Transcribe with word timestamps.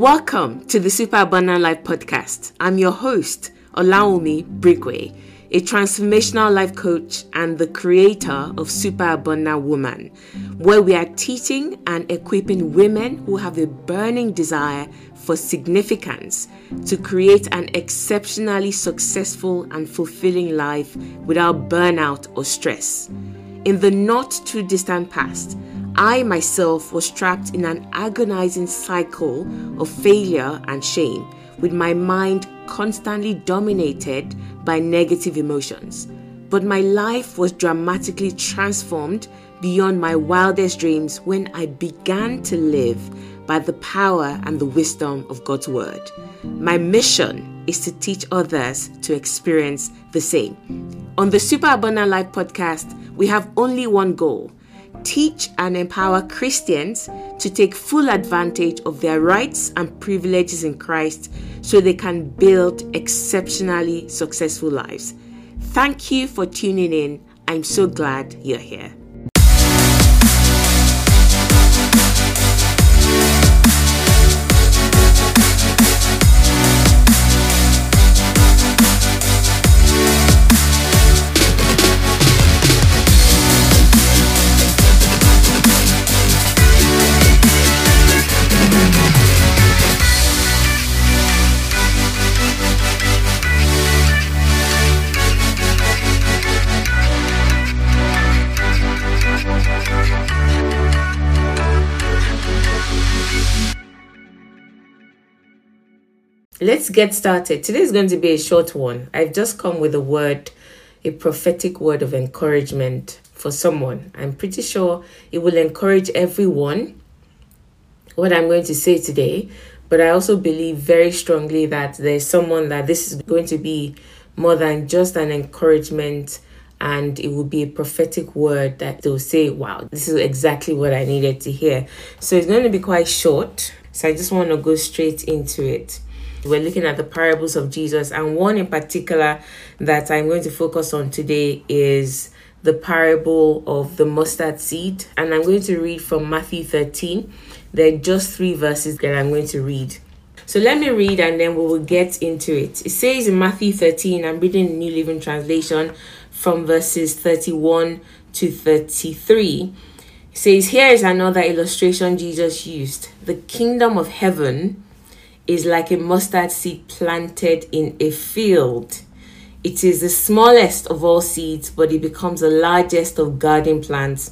Welcome 0.00 0.64
to 0.68 0.80
the 0.80 0.88
Super 0.88 1.18
Abundant 1.18 1.60
Life 1.60 1.84
podcast. 1.84 2.52
I'm 2.58 2.78
your 2.78 2.90
host, 2.90 3.52
Olawunmi 3.74 4.46
Brigue, 4.58 5.14
a 5.50 5.60
transformational 5.60 6.50
life 6.50 6.74
coach 6.74 7.24
and 7.34 7.58
the 7.58 7.66
creator 7.66 8.50
of 8.56 8.70
Super 8.70 9.10
Abundant 9.10 9.60
Woman, 9.60 10.06
where 10.56 10.80
we 10.80 10.94
are 10.94 11.04
teaching 11.04 11.82
and 11.86 12.10
equipping 12.10 12.72
women 12.72 13.18
who 13.26 13.36
have 13.36 13.58
a 13.58 13.66
burning 13.66 14.32
desire 14.32 14.88
for 15.16 15.36
significance 15.36 16.48
to 16.86 16.96
create 16.96 17.54
an 17.54 17.68
exceptionally 17.74 18.72
successful 18.72 19.64
and 19.70 19.86
fulfilling 19.86 20.56
life 20.56 20.96
without 21.26 21.68
burnout 21.68 22.26
or 22.38 22.46
stress. 22.46 23.10
In 23.66 23.80
the 23.80 23.90
not 23.90 24.30
too 24.46 24.66
distant 24.66 25.10
past, 25.10 25.58
I 25.96 26.22
myself 26.22 26.92
was 26.92 27.10
trapped 27.10 27.54
in 27.54 27.64
an 27.64 27.88
agonizing 27.92 28.66
cycle 28.66 29.46
of 29.80 29.88
failure 29.88 30.60
and 30.68 30.84
shame, 30.84 31.28
with 31.58 31.72
my 31.72 31.94
mind 31.94 32.46
constantly 32.66 33.34
dominated 33.34 34.34
by 34.64 34.78
negative 34.78 35.36
emotions. 35.36 36.06
But 36.48 36.64
my 36.64 36.80
life 36.80 37.38
was 37.38 37.52
dramatically 37.52 38.32
transformed 38.32 39.28
beyond 39.60 40.00
my 40.00 40.16
wildest 40.16 40.80
dreams 40.80 41.18
when 41.18 41.50
I 41.54 41.66
began 41.66 42.42
to 42.44 42.56
live 42.56 43.46
by 43.46 43.58
the 43.58 43.74
power 43.74 44.40
and 44.44 44.58
the 44.58 44.66
wisdom 44.66 45.26
of 45.28 45.44
God's 45.44 45.68
Word. 45.68 46.10
My 46.44 46.78
mission 46.78 47.64
is 47.66 47.80
to 47.80 47.92
teach 47.98 48.24
others 48.32 48.88
to 49.02 49.14
experience 49.14 49.90
the 50.12 50.20
same. 50.20 50.56
On 51.18 51.30
the 51.30 51.40
Super 51.40 51.66
Abundant 51.68 52.08
Life 52.08 52.32
podcast, 52.32 52.96
we 53.14 53.26
have 53.26 53.50
only 53.56 53.86
one 53.86 54.14
goal 54.14 54.50
teach 55.04 55.50
and 55.58 55.76
empower 55.76 56.22
Christians 56.22 57.08
to 57.38 57.50
take 57.50 57.74
full 57.74 58.10
advantage 58.10 58.80
of 58.86 59.00
their 59.00 59.20
rights 59.20 59.72
and 59.76 59.98
privileges 60.00 60.64
in 60.64 60.78
Christ 60.78 61.32
so 61.62 61.80
they 61.80 61.94
can 61.94 62.28
build 62.28 62.94
exceptionally 62.94 64.08
successful 64.08 64.70
lives. 64.70 65.14
Thank 65.60 66.10
you 66.10 66.26
for 66.26 66.46
tuning 66.46 66.92
in. 66.92 67.24
I'm 67.48 67.64
so 67.64 67.86
glad 67.86 68.34
you're 68.42 68.58
here. 68.58 68.94
Let's 106.70 106.88
get 106.88 107.12
started. 107.12 107.64
Today 107.64 107.80
is 107.80 107.90
going 107.90 108.06
to 108.10 108.16
be 108.16 108.28
a 108.28 108.38
short 108.38 108.76
one. 108.76 109.10
I've 109.12 109.32
just 109.32 109.58
come 109.58 109.80
with 109.80 109.92
a 109.92 110.00
word, 110.00 110.52
a 111.02 111.10
prophetic 111.10 111.80
word 111.80 112.00
of 112.00 112.14
encouragement 112.14 113.20
for 113.32 113.50
someone. 113.50 114.12
I'm 114.14 114.34
pretty 114.36 114.62
sure 114.62 115.02
it 115.32 115.38
will 115.38 115.56
encourage 115.56 116.10
everyone 116.10 117.00
what 118.14 118.32
I'm 118.32 118.46
going 118.46 118.62
to 118.62 118.74
say 118.76 119.00
today, 119.00 119.48
but 119.88 120.00
I 120.00 120.10
also 120.10 120.36
believe 120.36 120.76
very 120.76 121.10
strongly 121.10 121.66
that 121.66 121.96
there's 121.96 122.24
someone 122.24 122.68
that 122.68 122.86
this 122.86 123.10
is 123.10 123.20
going 123.22 123.46
to 123.46 123.58
be 123.58 123.96
more 124.36 124.54
than 124.54 124.86
just 124.86 125.16
an 125.16 125.32
encouragement 125.32 126.38
and 126.80 127.18
it 127.18 127.32
will 127.32 127.42
be 127.42 127.62
a 127.64 127.66
prophetic 127.66 128.36
word 128.36 128.78
that 128.78 129.02
they'll 129.02 129.18
say, 129.18 129.50
Wow, 129.50 129.88
this 129.90 130.06
is 130.06 130.14
exactly 130.14 130.74
what 130.74 130.94
I 130.94 131.04
needed 131.04 131.40
to 131.40 131.50
hear. 131.50 131.88
So 132.20 132.36
it's 132.36 132.46
going 132.46 132.62
to 132.62 132.70
be 132.70 132.78
quite 132.78 133.08
short. 133.08 133.74
So 133.90 134.08
I 134.08 134.12
just 134.12 134.30
want 134.30 134.50
to 134.50 134.56
go 134.56 134.76
straight 134.76 135.24
into 135.24 135.64
it. 135.66 136.00
We're 136.44 136.62
looking 136.62 136.84
at 136.84 136.96
the 136.96 137.04
parables 137.04 137.54
of 137.54 137.70
Jesus, 137.70 138.10
and 138.10 138.34
one 138.34 138.56
in 138.56 138.66
particular 138.66 139.42
that 139.78 140.10
I'm 140.10 140.28
going 140.28 140.42
to 140.44 140.50
focus 140.50 140.94
on 140.94 141.10
today 141.10 141.62
is 141.68 142.30
the 142.62 142.72
parable 142.72 143.62
of 143.66 143.96
the 143.96 144.06
mustard 144.06 144.60
seed. 144.60 145.04
And 145.16 145.34
I'm 145.34 145.42
going 145.42 145.62
to 145.62 145.78
read 145.80 146.00
from 146.00 146.28
Matthew 146.30 146.64
13. 146.64 147.32
There 147.72 147.94
are 147.94 147.98
just 147.98 148.36
three 148.36 148.54
verses 148.54 148.98
that 148.98 149.16
I'm 149.16 149.30
going 149.30 149.46
to 149.48 149.62
read. 149.62 149.96
So 150.46 150.58
let 150.58 150.78
me 150.78 150.88
read 150.88 151.20
and 151.20 151.38
then 151.38 151.54
we 151.54 151.64
will 151.64 151.84
get 151.84 152.20
into 152.22 152.56
it. 152.56 152.84
It 152.84 152.90
says 152.90 153.28
in 153.28 153.38
Matthew 153.38 153.72
13, 153.72 154.24
I'm 154.24 154.40
reading 154.40 154.66
the 154.66 154.72
New 154.72 154.92
Living 154.92 155.20
Translation 155.20 155.94
from 156.30 156.66
verses 156.66 157.14
31 157.14 158.00
to 158.32 158.50
33. 158.50 159.74
It 160.32 160.36
says, 160.36 160.68
Here 160.68 160.88
is 160.88 161.02
another 161.02 161.42
illustration 161.42 162.18
Jesus 162.18 162.66
used. 162.66 163.10
The 163.24 163.34
kingdom 163.34 163.96
of 163.96 164.08
heaven 164.08 164.82
is 165.50 165.66
like 165.66 165.90
a 165.90 165.96
mustard 165.96 166.52
seed 166.52 166.86
planted 166.86 167.66
in 167.72 167.96
a 167.98 168.08
field. 168.12 169.00
It 169.64 169.82
is 169.82 170.00
the 170.00 170.08
smallest 170.08 170.86
of 170.86 171.02
all 171.02 171.20
seeds, 171.20 171.70
but 171.70 171.90
it 171.90 172.00
becomes 172.00 172.40
the 172.40 172.48
largest 172.48 173.18
of 173.18 173.40
garden 173.40 173.82
plants. 173.82 174.30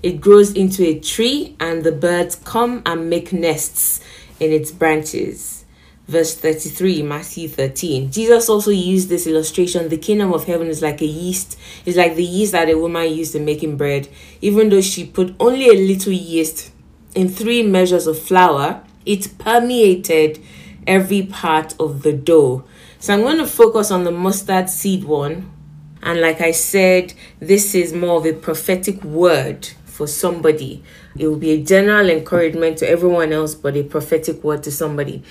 It 0.00 0.20
grows 0.20 0.52
into 0.52 0.84
a 0.84 1.00
tree, 1.00 1.56
and 1.58 1.82
the 1.82 1.90
birds 1.90 2.36
come 2.36 2.82
and 2.86 3.10
make 3.10 3.32
nests 3.32 4.00
in 4.38 4.52
its 4.52 4.70
branches. 4.70 5.64
Verse 6.06 6.36
33, 6.36 7.02
Matthew 7.02 7.48
13. 7.48 8.12
Jesus 8.12 8.48
also 8.48 8.70
used 8.70 9.08
this 9.08 9.26
illustration. 9.26 9.88
The 9.88 9.98
kingdom 9.98 10.32
of 10.32 10.44
heaven 10.44 10.68
is 10.68 10.82
like 10.82 11.00
a 11.00 11.06
yeast, 11.06 11.58
it's 11.84 11.96
like 11.96 12.14
the 12.14 12.22
yeast 12.22 12.52
that 12.52 12.70
a 12.70 12.78
woman 12.78 13.12
used 13.12 13.34
in 13.34 13.44
making 13.44 13.76
bread. 13.76 14.08
Even 14.40 14.68
though 14.68 14.80
she 14.80 15.04
put 15.04 15.34
only 15.40 15.66
a 15.68 15.74
little 15.74 16.12
yeast 16.12 16.70
in 17.16 17.28
three 17.28 17.64
measures 17.64 18.06
of 18.06 18.20
flour, 18.20 18.84
it 19.04 19.36
permeated 19.38 20.40
every 20.90 21.22
part 21.22 21.74
of 21.78 22.02
the 22.02 22.12
dough. 22.12 22.64
So 22.98 23.14
I'm 23.14 23.22
going 23.22 23.38
to 23.38 23.46
focus 23.46 23.90
on 23.92 24.02
the 24.02 24.10
mustard 24.10 24.68
seed 24.68 25.04
one. 25.04 25.50
And 26.02 26.20
like 26.20 26.40
I 26.40 26.50
said, 26.50 27.14
this 27.38 27.74
is 27.74 27.92
more 27.92 28.16
of 28.18 28.26
a 28.26 28.32
prophetic 28.32 29.02
word 29.04 29.68
for 29.84 30.08
somebody. 30.08 30.82
It 31.16 31.28
will 31.28 31.36
be 31.38 31.52
a 31.52 31.62
general 31.62 32.10
encouragement 32.10 32.78
to 32.78 32.88
everyone 32.88 33.32
else, 33.32 33.54
but 33.54 33.76
a 33.76 33.84
prophetic 33.84 34.42
word 34.42 34.64
to 34.64 34.72
somebody. 34.72 35.22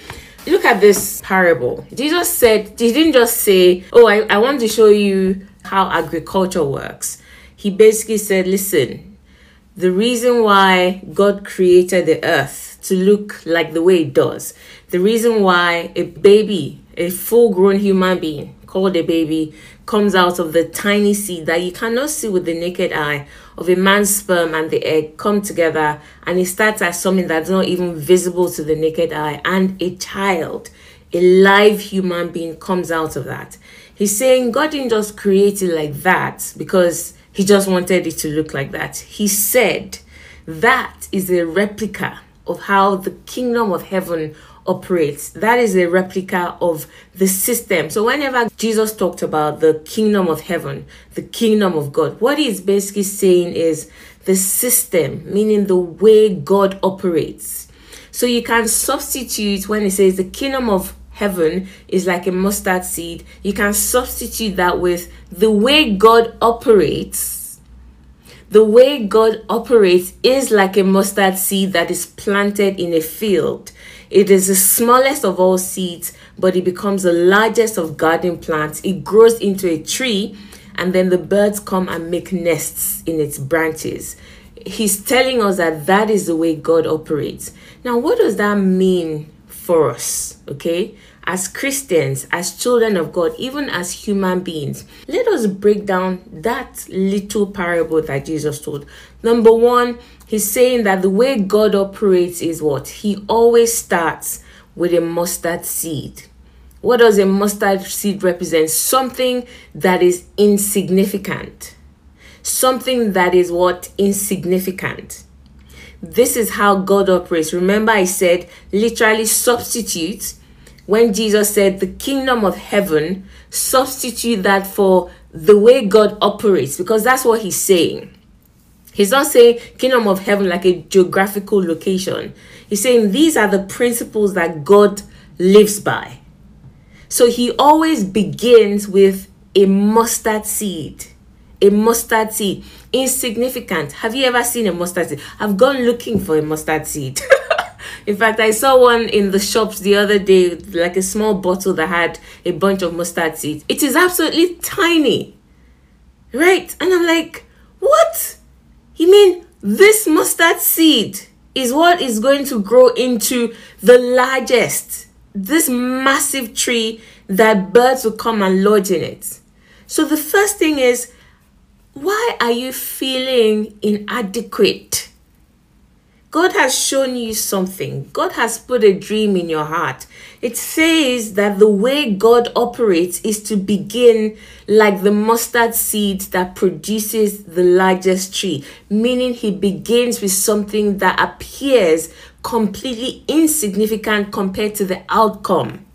Look 0.47 0.63
at 0.63 0.79
this 0.79 1.21
parable. 1.23 1.85
Jesus 1.93 2.29
said, 2.29 2.79
He 2.79 2.93
didn't 2.93 3.13
just 3.13 3.37
say, 3.37 3.83
Oh, 3.91 4.07
I, 4.07 4.21
I 4.29 4.37
want 4.37 4.61
to 4.61 4.67
show 4.67 4.87
you 4.87 5.45
how 5.63 5.89
agriculture 5.89 6.63
works. 6.63 7.21
He 7.55 7.69
basically 7.69 8.17
said, 8.17 8.47
Listen, 8.47 9.17
the 9.75 9.91
reason 9.91 10.43
why 10.43 11.03
God 11.13 11.45
created 11.45 12.05
the 12.05 12.23
earth 12.23 12.69
to 12.83 12.95
look 12.95 13.45
like 13.45 13.73
the 13.73 13.83
way 13.83 14.03
it 14.03 14.13
does. 14.13 14.53
The 14.89 14.99
reason 14.99 15.43
why 15.43 15.91
a 15.95 16.03
baby, 16.03 16.81
a 16.97 17.11
full 17.11 17.53
grown 17.53 17.77
human 17.77 18.19
being 18.19 18.55
called 18.65 18.95
a 18.95 19.03
baby, 19.03 19.53
comes 19.85 20.15
out 20.15 20.39
of 20.39 20.53
the 20.53 20.65
tiny 20.65 21.13
seed 21.13 21.45
that 21.45 21.61
you 21.61 21.71
cannot 21.71 22.09
see 22.09 22.27
with 22.27 22.45
the 22.45 22.59
naked 22.59 22.91
eye 22.93 23.27
of 23.57 23.69
a 23.69 23.75
man's 23.75 24.15
sperm 24.15 24.55
and 24.55 24.71
the 24.71 24.83
egg 24.83 25.17
come 25.17 25.41
together 25.41 26.01
and 26.23 26.39
it 26.39 26.45
starts 26.45 26.81
as 26.81 26.99
something 26.99 27.27
that's 27.27 27.49
not 27.49 27.65
even 27.65 27.95
visible 27.95 28.49
to 28.49 28.63
the 28.63 28.75
naked 28.75 29.13
eye 29.13 29.41
and 29.45 29.79
a 29.81 29.95
child 29.97 30.69
a 31.13 31.21
live 31.21 31.79
human 31.79 32.29
being 32.29 32.55
comes 32.57 32.91
out 32.91 33.15
of 33.15 33.25
that. 33.25 33.57
He's 33.93 34.15
saying 34.17 34.51
god 34.51 34.71
didn't 34.71 34.89
just 34.89 35.17
create 35.17 35.61
it 35.61 35.73
like 35.73 35.93
that 36.01 36.53
because 36.57 37.13
he 37.31 37.43
just 37.43 37.67
wanted 37.67 38.07
it 38.07 38.17
to 38.19 38.29
look 38.29 38.53
like 38.53 38.71
that. 38.71 38.97
He 38.97 39.27
said 39.27 39.99
that 40.47 41.07
is 41.11 41.29
a 41.29 41.45
replica 41.45 42.21
of 42.47 42.61
how 42.61 42.95
the 42.95 43.11
kingdom 43.11 43.71
of 43.71 43.83
heaven 43.83 44.35
operates. 44.69 45.29
That 45.29 45.59
is 45.59 45.75
a 45.75 45.87
replica 45.87 46.55
of 46.61 46.85
the 47.15 47.27
system. 47.27 47.89
So, 47.89 48.05
whenever 48.05 48.47
Jesus 48.55 48.95
talked 48.95 49.21
about 49.21 49.59
the 49.59 49.81
kingdom 49.85 50.27
of 50.27 50.41
heaven, 50.41 50.85
the 51.15 51.23
kingdom 51.23 51.73
of 51.73 51.91
God, 51.91 52.21
what 52.21 52.37
he's 52.37 52.61
basically 52.61 53.03
saying 53.03 53.53
is 53.53 53.89
the 54.25 54.35
system, 54.35 55.23
meaning 55.33 55.65
the 55.65 55.75
way 55.75 56.33
God 56.33 56.79
operates. 56.83 57.67
So, 58.11 58.25
you 58.25 58.43
can 58.43 58.67
substitute 58.67 59.67
when 59.67 59.83
it 59.83 59.91
says 59.91 60.17
the 60.17 60.23
kingdom 60.23 60.69
of 60.69 60.95
heaven 61.11 61.67
is 61.87 62.07
like 62.07 62.27
a 62.27 62.31
mustard 62.31 62.85
seed, 62.85 63.25
you 63.43 63.53
can 63.53 63.73
substitute 63.73 64.55
that 64.55 64.79
with 64.79 65.11
the 65.31 65.51
way 65.51 65.93
God 65.95 66.37
operates 66.41 67.39
the 68.49 68.63
way 68.63 69.05
God 69.05 69.45
operates 69.47 70.13
is 70.23 70.49
like 70.49 70.75
a 70.75 70.83
mustard 70.83 71.37
seed 71.37 71.73
that 71.73 71.91
is 71.91 72.07
planted 72.07 72.79
in 72.79 72.93
a 72.93 73.01
field. 73.01 73.71
It 74.09 74.31
is 74.31 74.47
the 74.47 74.55
smallest 74.55 75.23
of 75.23 75.39
all 75.39 75.57
seeds, 75.57 76.13
but 76.37 76.55
it 76.55 76.63
becomes 76.63 77.03
the 77.03 77.13
largest 77.13 77.77
of 77.77 77.97
garden 77.97 78.39
plants. 78.39 78.81
It 78.83 79.03
grows 79.03 79.39
into 79.39 79.69
a 79.69 79.81
tree, 79.81 80.35
and 80.75 80.93
then 80.93 81.09
the 81.09 81.17
birds 81.17 81.59
come 81.59 81.87
and 81.89 82.09
make 82.09 82.31
nests 82.31 83.03
in 83.05 83.19
its 83.19 83.37
branches. 83.37 84.15
He's 84.65 85.03
telling 85.03 85.41
us 85.41 85.57
that 85.57 85.85
that 85.85 86.09
is 86.09 86.25
the 86.25 86.35
way 86.35 86.55
God 86.55 86.87
operates. 86.87 87.51
Now, 87.83 87.97
what 87.97 88.17
does 88.17 88.37
that 88.37 88.55
mean 88.55 89.29
for 89.47 89.91
us, 89.91 90.37
okay? 90.47 90.95
As 91.25 91.47
Christians, 91.47 92.25
as 92.31 92.57
children 92.57 92.97
of 92.97 93.13
God, 93.13 93.33
even 93.37 93.69
as 93.69 93.91
human 93.91 94.39
beings, 94.39 94.85
let 95.07 95.27
us 95.27 95.45
break 95.45 95.85
down 95.85 96.23
that 96.31 96.87
little 96.89 97.45
parable 97.45 98.01
that 98.01 98.25
Jesus 98.25 98.59
told. 98.59 98.87
Number 99.21 99.53
one, 99.53 99.99
he's 100.29 100.49
saying 100.49 100.83
that 100.83 101.01
the 101.01 101.09
way 101.09 101.39
God 101.39 101.73
operates 101.73 102.39
is 102.41 102.61
what? 102.61 102.87
He 102.87 103.25
always 103.27 103.75
starts 103.75 104.43
with 104.75 104.93
a 104.93 105.01
mustard 105.01 105.65
seed. 105.65 106.23
What 106.81 106.97
does 106.97 107.17
a 107.17 107.25
mustard 107.25 107.81
seed 107.81 108.21
represent? 108.21 108.69
Something 108.69 109.47
that 109.73 110.03
is 110.03 110.25
insignificant. 110.37 111.75
Something 112.43 113.13
that 113.13 113.33
is 113.33 113.51
what? 113.51 113.89
Insignificant. 113.97 115.23
This 116.01 116.37
is 116.37 116.51
how 116.51 116.75
God 116.75 117.09
operates. 117.09 117.51
Remember, 117.51 117.91
I 117.91 118.05
said 118.05 118.47
literally 118.71 119.25
substitute. 119.25 120.35
When 120.85 121.11
Jesus 121.11 121.53
said 121.53 121.79
the 121.79 121.87
kingdom 121.87 122.45
of 122.45 122.55
heaven, 122.55 123.27
substitute 123.49 124.43
that 124.43 124.67
for 124.67 125.11
the 125.31 125.57
way 125.57 125.85
God 125.85 126.17
operates 126.21 126.77
because 126.77 127.03
that's 127.03 127.25
what 127.25 127.41
he's 127.41 127.59
saying. 127.59 128.13
He's 128.99 129.11
not 129.11 129.27
saying 129.27 129.59
kingdom 129.77 130.09
of 130.09 130.19
heaven 130.19 130.49
like 130.49 130.65
a 130.65 130.81
geographical 130.81 131.63
location. 131.63 132.33
He's 132.67 132.81
saying 132.81 133.13
these 133.13 133.37
are 133.37 133.47
the 133.47 133.63
principles 133.63 134.33
that 134.33 134.65
God 134.65 135.03
lives 135.37 135.79
by. 135.79 136.17
So 137.07 137.29
he 137.29 137.53
always 137.53 138.03
begins 138.03 138.89
with 138.89 139.31
a 139.55 139.67
mustard 139.67 140.45
seed. 140.45 141.05
A 141.61 141.69
mustard 141.69 142.33
seed. 142.33 142.65
Insignificant. 142.91 143.93
Have 143.93 144.15
you 144.15 144.25
ever 144.25 144.43
seen 144.43 144.67
a 144.67 144.73
mustard 144.73 145.07
seed? 145.07 145.21
I've 145.39 145.55
gone 145.55 145.77
looking 145.85 146.19
for 146.19 146.37
a 146.37 146.41
mustard 146.41 146.85
seed. 146.85 147.21
in 148.05 148.17
fact, 148.17 148.41
I 148.41 148.51
saw 148.51 148.81
one 148.81 149.03
in 149.07 149.31
the 149.31 149.39
shops 149.39 149.79
the 149.79 149.95
other 149.95 150.19
day, 150.19 150.55
like 150.55 150.97
a 150.97 151.01
small 151.01 151.35
bottle 151.35 151.73
that 151.75 151.87
had 151.87 152.19
a 152.43 152.51
bunch 152.51 152.81
of 152.81 152.93
mustard 152.93 153.37
seeds. 153.37 153.63
It 153.69 153.81
is 153.81 153.95
absolutely 153.95 154.55
tiny. 154.55 155.37
Right? 156.33 156.75
And 156.81 156.93
I'm 156.93 157.07
like, 157.07 157.45
what? 157.79 158.38
You 158.99 159.09
mean 159.09 159.45
this 159.61 160.05
mustard 160.05 160.59
seed 160.59 161.21
is 161.55 161.73
what 161.73 162.01
is 162.01 162.19
going 162.19 162.45
to 162.45 162.61
grow 162.61 162.89
into 162.89 163.55
the 163.81 163.97
largest 163.97 165.07
this 165.33 165.69
massive 165.69 166.53
tree 166.53 167.01
that 167.27 167.71
birds 167.71 168.03
will 168.03 168.11
come 168.11 168.41
and 168.41 168.63
lodge 168.63 168.91
in 168.91 169.01
it. 169.01 169.39
So 169.87 170.05
the 170.05 170.17
first 170.17 170.57
thing 170.57 170.79
is, 170.79 171.11
why 171.93 172.37
are 172.41 172.51
you 172.51 172.73
feeling 172.73 173.77
inadequate? 173.81 175.09
God 176.31 176.53
has 176.53 176.77
shown 176.77 177.15
you 177.15 177.33
something. 177.33 178.07
God 178.13 178.33
has 178.33 178.59
put 178.59 178.83
a 178.83 178.93
dream 178.93 179.35
in 179.35 179.49
your 179.49 179.65
heart. 179.65 180.05
It 180.43 180.57
says 180.57 181.33
that 181.33 181.57
the 181.57 181.67
way 181.67 182.13
God 182.13 182.51
operates 182.55 183.19
is 183.21 183.41
to 183.43 183.55
begin 183.55 184.37
like 184.67 185.01
the 185.01 185.11
mustard 185.11 185.73
seed 185.73 186.21
that 186.33 186.55
produces 186.55 187.45
the 187.45 187.63
largest 187.63 188.35
tree, 188.35 188.63
meaning 188.91 189.33
He 189.33 189.49
begins 189.49 190.21
with 190.21 190.31
something 190.31 190.99
that 190.99 191.19
appears 191.19 192.13
completely 192.43 193.23
insignificant 193.27 194.31
compared 194.31 194.75
to 194.75 194.85
the 194.85 195.01
outcome. 195.09 195.87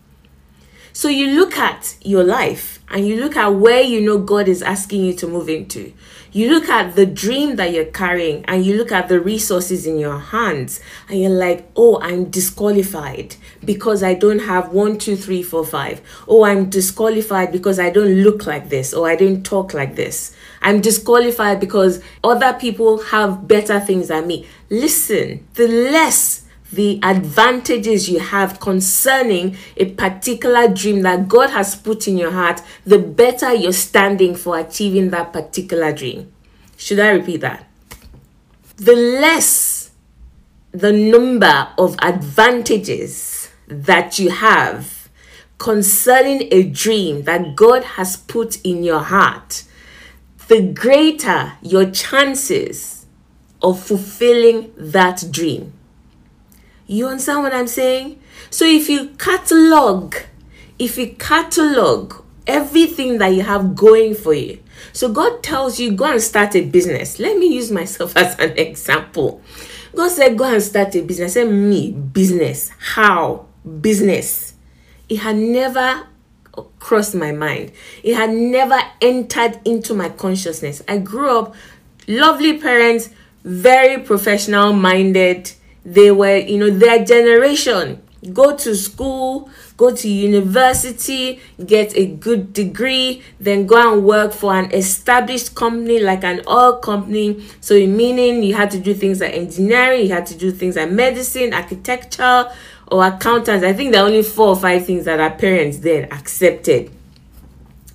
So 0.96 1.08
you 1.08 1.32
look 1.34 1.58
at 1.58 1.96
your 2.02 2.22
life 2.22 2.78
and 2.88 3.04
you 3.04 3.16
look 3.16 3.34
at 3.34 3.48
where 3.48 3.80
you 3.80 4.00
know 4.00 4.16
God 4.16 4.46
is 4.46 4.62
asking 4.62 5.04
you 5.04 5.12
to 5.14 5.26
move 5.26 5.48
into. 5.48 5.92
You 6.30 6.50
look 6.50 6.68
at 6.68 6.94
the 6.94 7.04
dream 7.04 7.56
that 7.56 7.72
you're 7.72 7.84
carrying 7.86 8.44
and 8.44 8.64
you 8.64 8.76
look 8.76 8.92
at 8.92 9.08
the 9.08 9.18
resources 9.18 9.88
in 9.88 9.98
your 9.98 10.20
hands 10.20 10.78
and 11.08 11.18
you're 11.18 11.30
like, 11.30 11.68
oh, 11.74 12.00
I'm 12.00 12.30
disqualified 12.30 13.34
because 13.64 14.04
I 14.04 14.14
don't 14.14 14.38
have 14.38 14.68
one, 14.68 14.96
two, 14.98 15.16
three, 15.16 15.42
four, 15.42 15.64
five. 15.66 16.00
Oh, 16.28 16.44
I'm 16.44 16.70
disqualified 16.70 17.50
because 17.50 17.80
I 17.80 17.90
don't 17.90 18.22
look 18.22 18.46
like 18.46 18.68
this 18.68 18.94
or 18.94 19.08
I 19.08 19.16
don't 19.16 19.44
talk 19.44 19.74
like 19.74 19.96
this. 19.96 20.36
I'm 20.62 20.80
disqualified 20.80 21.58
because 21.58 22.00
other 22.22 22.52
people 22.52 23.02
have 23.02 23.48
better 23.48 23.80
things 23.80 24.06
than 24.08 24.28
me. 24.28 24.46
Listen, 24.70 25.44
the 25.54 25.66
less 25.66 26.43
the 26.72 26.98
advantages 27.02 28.08
you 28.08 28.18
have 28.18 28.58
concerning 28.58 29.56
a 29.76 29.86
particular 29.92 30.66
dream 30.68 31.02
that 31.02 31.28
God 31.28 31.50
has 31.50 31.76
put 31.76 32.08
in 32.08 32.18
your 32.18 32.32
heart, 32.32 32.62
the 32.84 32.98
better 32.98 33.52
you're 33.52 33.72
standing 33.72 34.34
for 34.34 34.58
achieving 34.58 35.10
that 35.10 35.32
particular 35.32 35.92
dream. 35.92 36.32
Should 36.76 37.00
I 37.00 37.10
repeat 37.10 37.42
that? 37.42 37.68
The 38.76 38.94
less 38.94 39.74
the 40.72 40.92
number 40.92 41.68
of 41.78 41.94
advantages 42.02 43.48
that 43.68 44.18
you 44.18 44.30
have 44.30 45.08
concerning 45.58 46.48
a 46.50 46.64
dream 46.64 47.22
that 47.22 47.54
God 47.54 47.84
has 47.84 48.16
put 48.16 48.60
in 48.62 48.82
your 48.82 48.98
heart, 48.98 49.62
the 50.48 50.60
greater 50.60 51.52
your 51.62 51.88
chances 51.90 53.06
of 53.62 53.80
fulfilling 53.80 54.72
that 54.76 55.24
dream. 55.30 55.72
You 56.86 57.08
understand 57.08 57.42
what 57.42 57.54
I'm 57.54 57.66
saying? 57.66 58.20
So 58.50 58.64
if 58.64 58.88
you 58.88 59.08
catalog, 59.18 60.14
if 60.78 60.98
you 60.98 61.14
catalog 61.14 62.14
everything 62.46 63.18
that 63.18 63.28
you 63.28 63.42
have 63.42 63.74
going 63.74 64.14
for 64.14 64.34
you, 64.34 64.60
so 64.92 65.10
God 65.12 65.42
tells 65.42 65.80
you, 65.80 65.92
go 65.92 66.04
and 66.04 66.20
start 66.22 66.54
a 66.56 66.64
business. 66.64 67.18
Let 67.18 67.38
me 67.38 67.46
use 67.54 67.70
myself 67.70 68.16
as 68.16 68.38
an 68.38 68.56
example. 68.58 69.42
God 69.94 70.10
said, 70.10 70.36
go 70.36 70.44
and 70.44 70.62
start 70.62 70.94
a 70.96 71.02
business. 71.02 71.36
I 71.36 71.42
said, 71.42 71.50
me, 71.50 71.92
business. 71.92 72.70
How? 72.78 73.46
Business. 73.80 74.54
It 75.08 75.18
had 75.18 75.36
never 75.36 76.06
crossed 76.78 77.14
my 77.14 77.32
mind. 77.32 77.72
It 78.02 78.14
had 78.14 78.30
never 78.30 78.78
entered 79.00 79.60
into 79.64 79.94
my 79.94 80.08
consciousness. 80.08 80.82
I 80.88 80.98
grew 80.98 81.38
up, 81.38 81.54
lovely 82.06 82.58
parents, 82.58 83.10
very 83.44 84.02
professional 84.02 84.72
minded 84.72 85.52
they 85.84 86.10
were 86.10 86.36
you 86.36 86.58
know 86.58 86.70
their 86.70 87.04
generation. 87.04 88.02
Go 88.32 88.56
to 88.56 88.74
school 88.74 89.50
go 89.76 89.94
to 89.94 90.08
university 90.08 91.40
get 91.66 91.96
a 91.96 92.06
good 92.06 92.52
degree 92.52 93.22
then 93.40 93.66
go 93.66 93.92
and 93.92 94.04
work 94.04 94.32
for 94.32 94.54
an 94.54 94.72
established 94.72 95.54
company 95.54 96.00
like 96.00 96.22
an 96.24 96.40
oil 96.48 96.78
company. 96.78 97.44
So 97.60 97.74
meaning 97.86 98.42
you 98.42 98.54
had 98.54 98.70
to 98.72 98.78
do 98.78 98.94
things 98.94 99.20
like 99.20 99.34
engineering 99.34 100.02
you 100.02 100.12
had 100.12 100.26
to 100.26 100.36
do 100.36 100.50
things 100.52 100.76
like 100.76 100.90
medicine 100.90 101.52
architecture 101.52 102.50
or 102.86 103.06
accountants. 103.06 103.64
I 103.64 103.72
think 103.72 103.92
there 103.92 104.02
are 104.02 104.06
only 104.06 104.22
four 104.22 104.48
or 104.48 104.56
five 104.56 104.84
things 104.86 105.06
that 105.06 105.18
our 105.18 105.30
parents 105.30 105.78
then 105.78 106.04
accepted. 106.12 106.90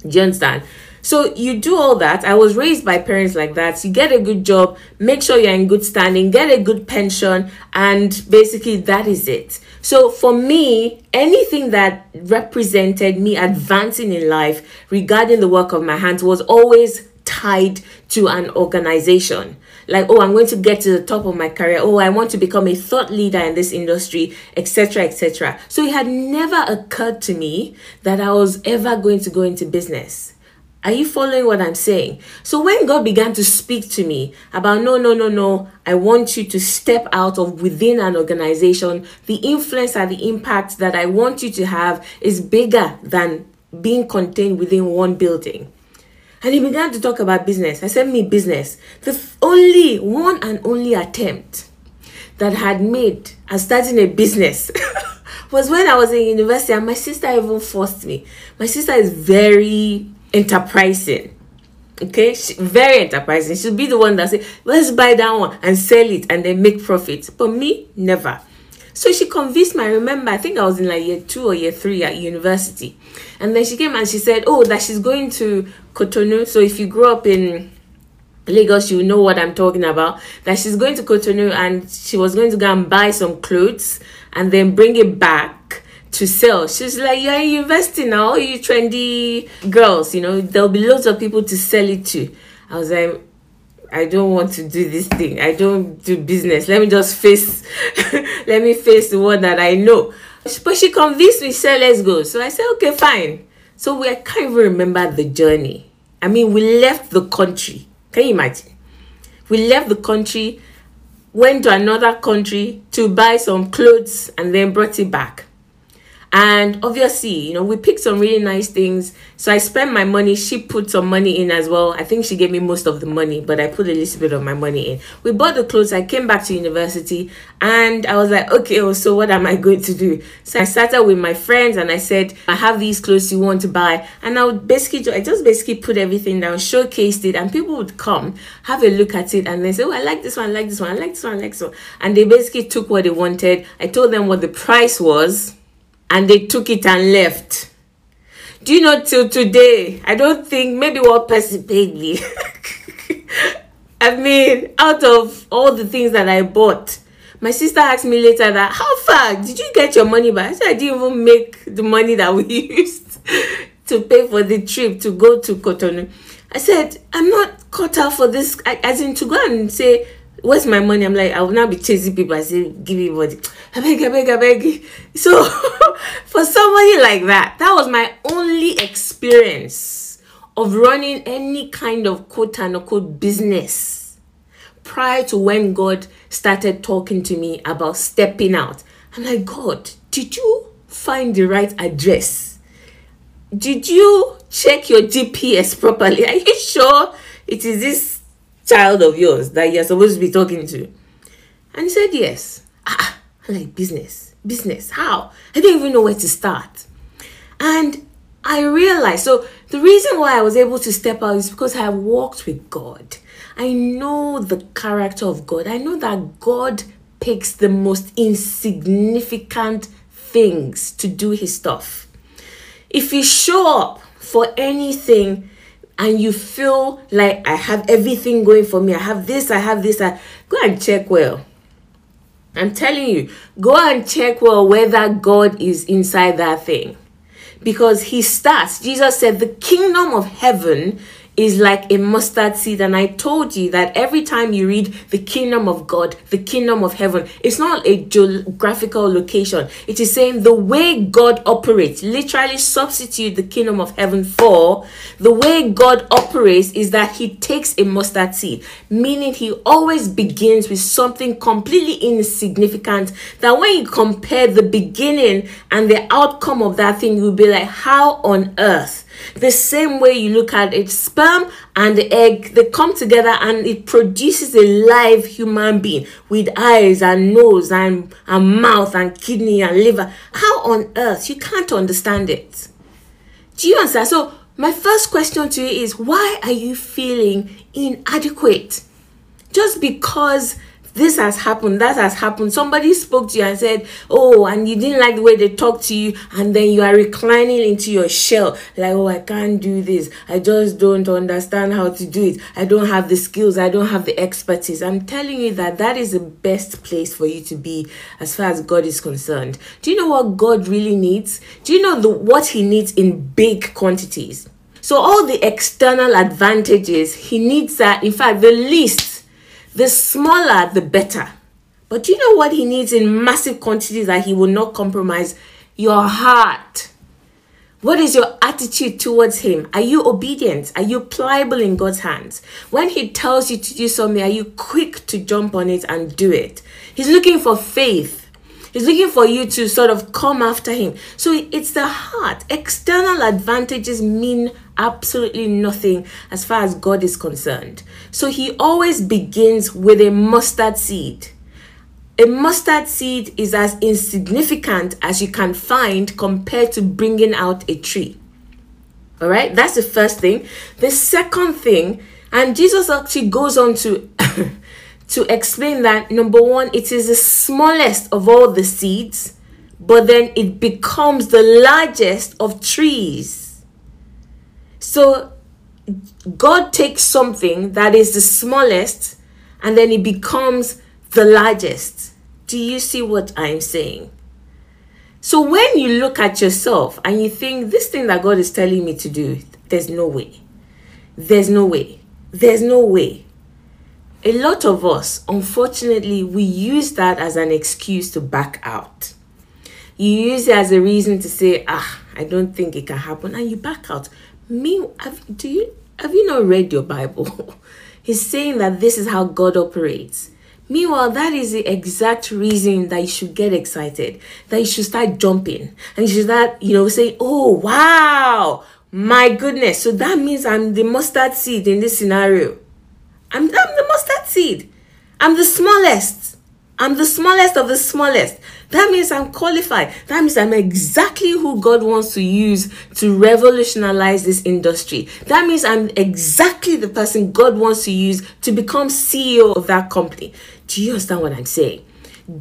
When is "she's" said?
74.82-75.00, 80.58-80.76, 86.68-86.98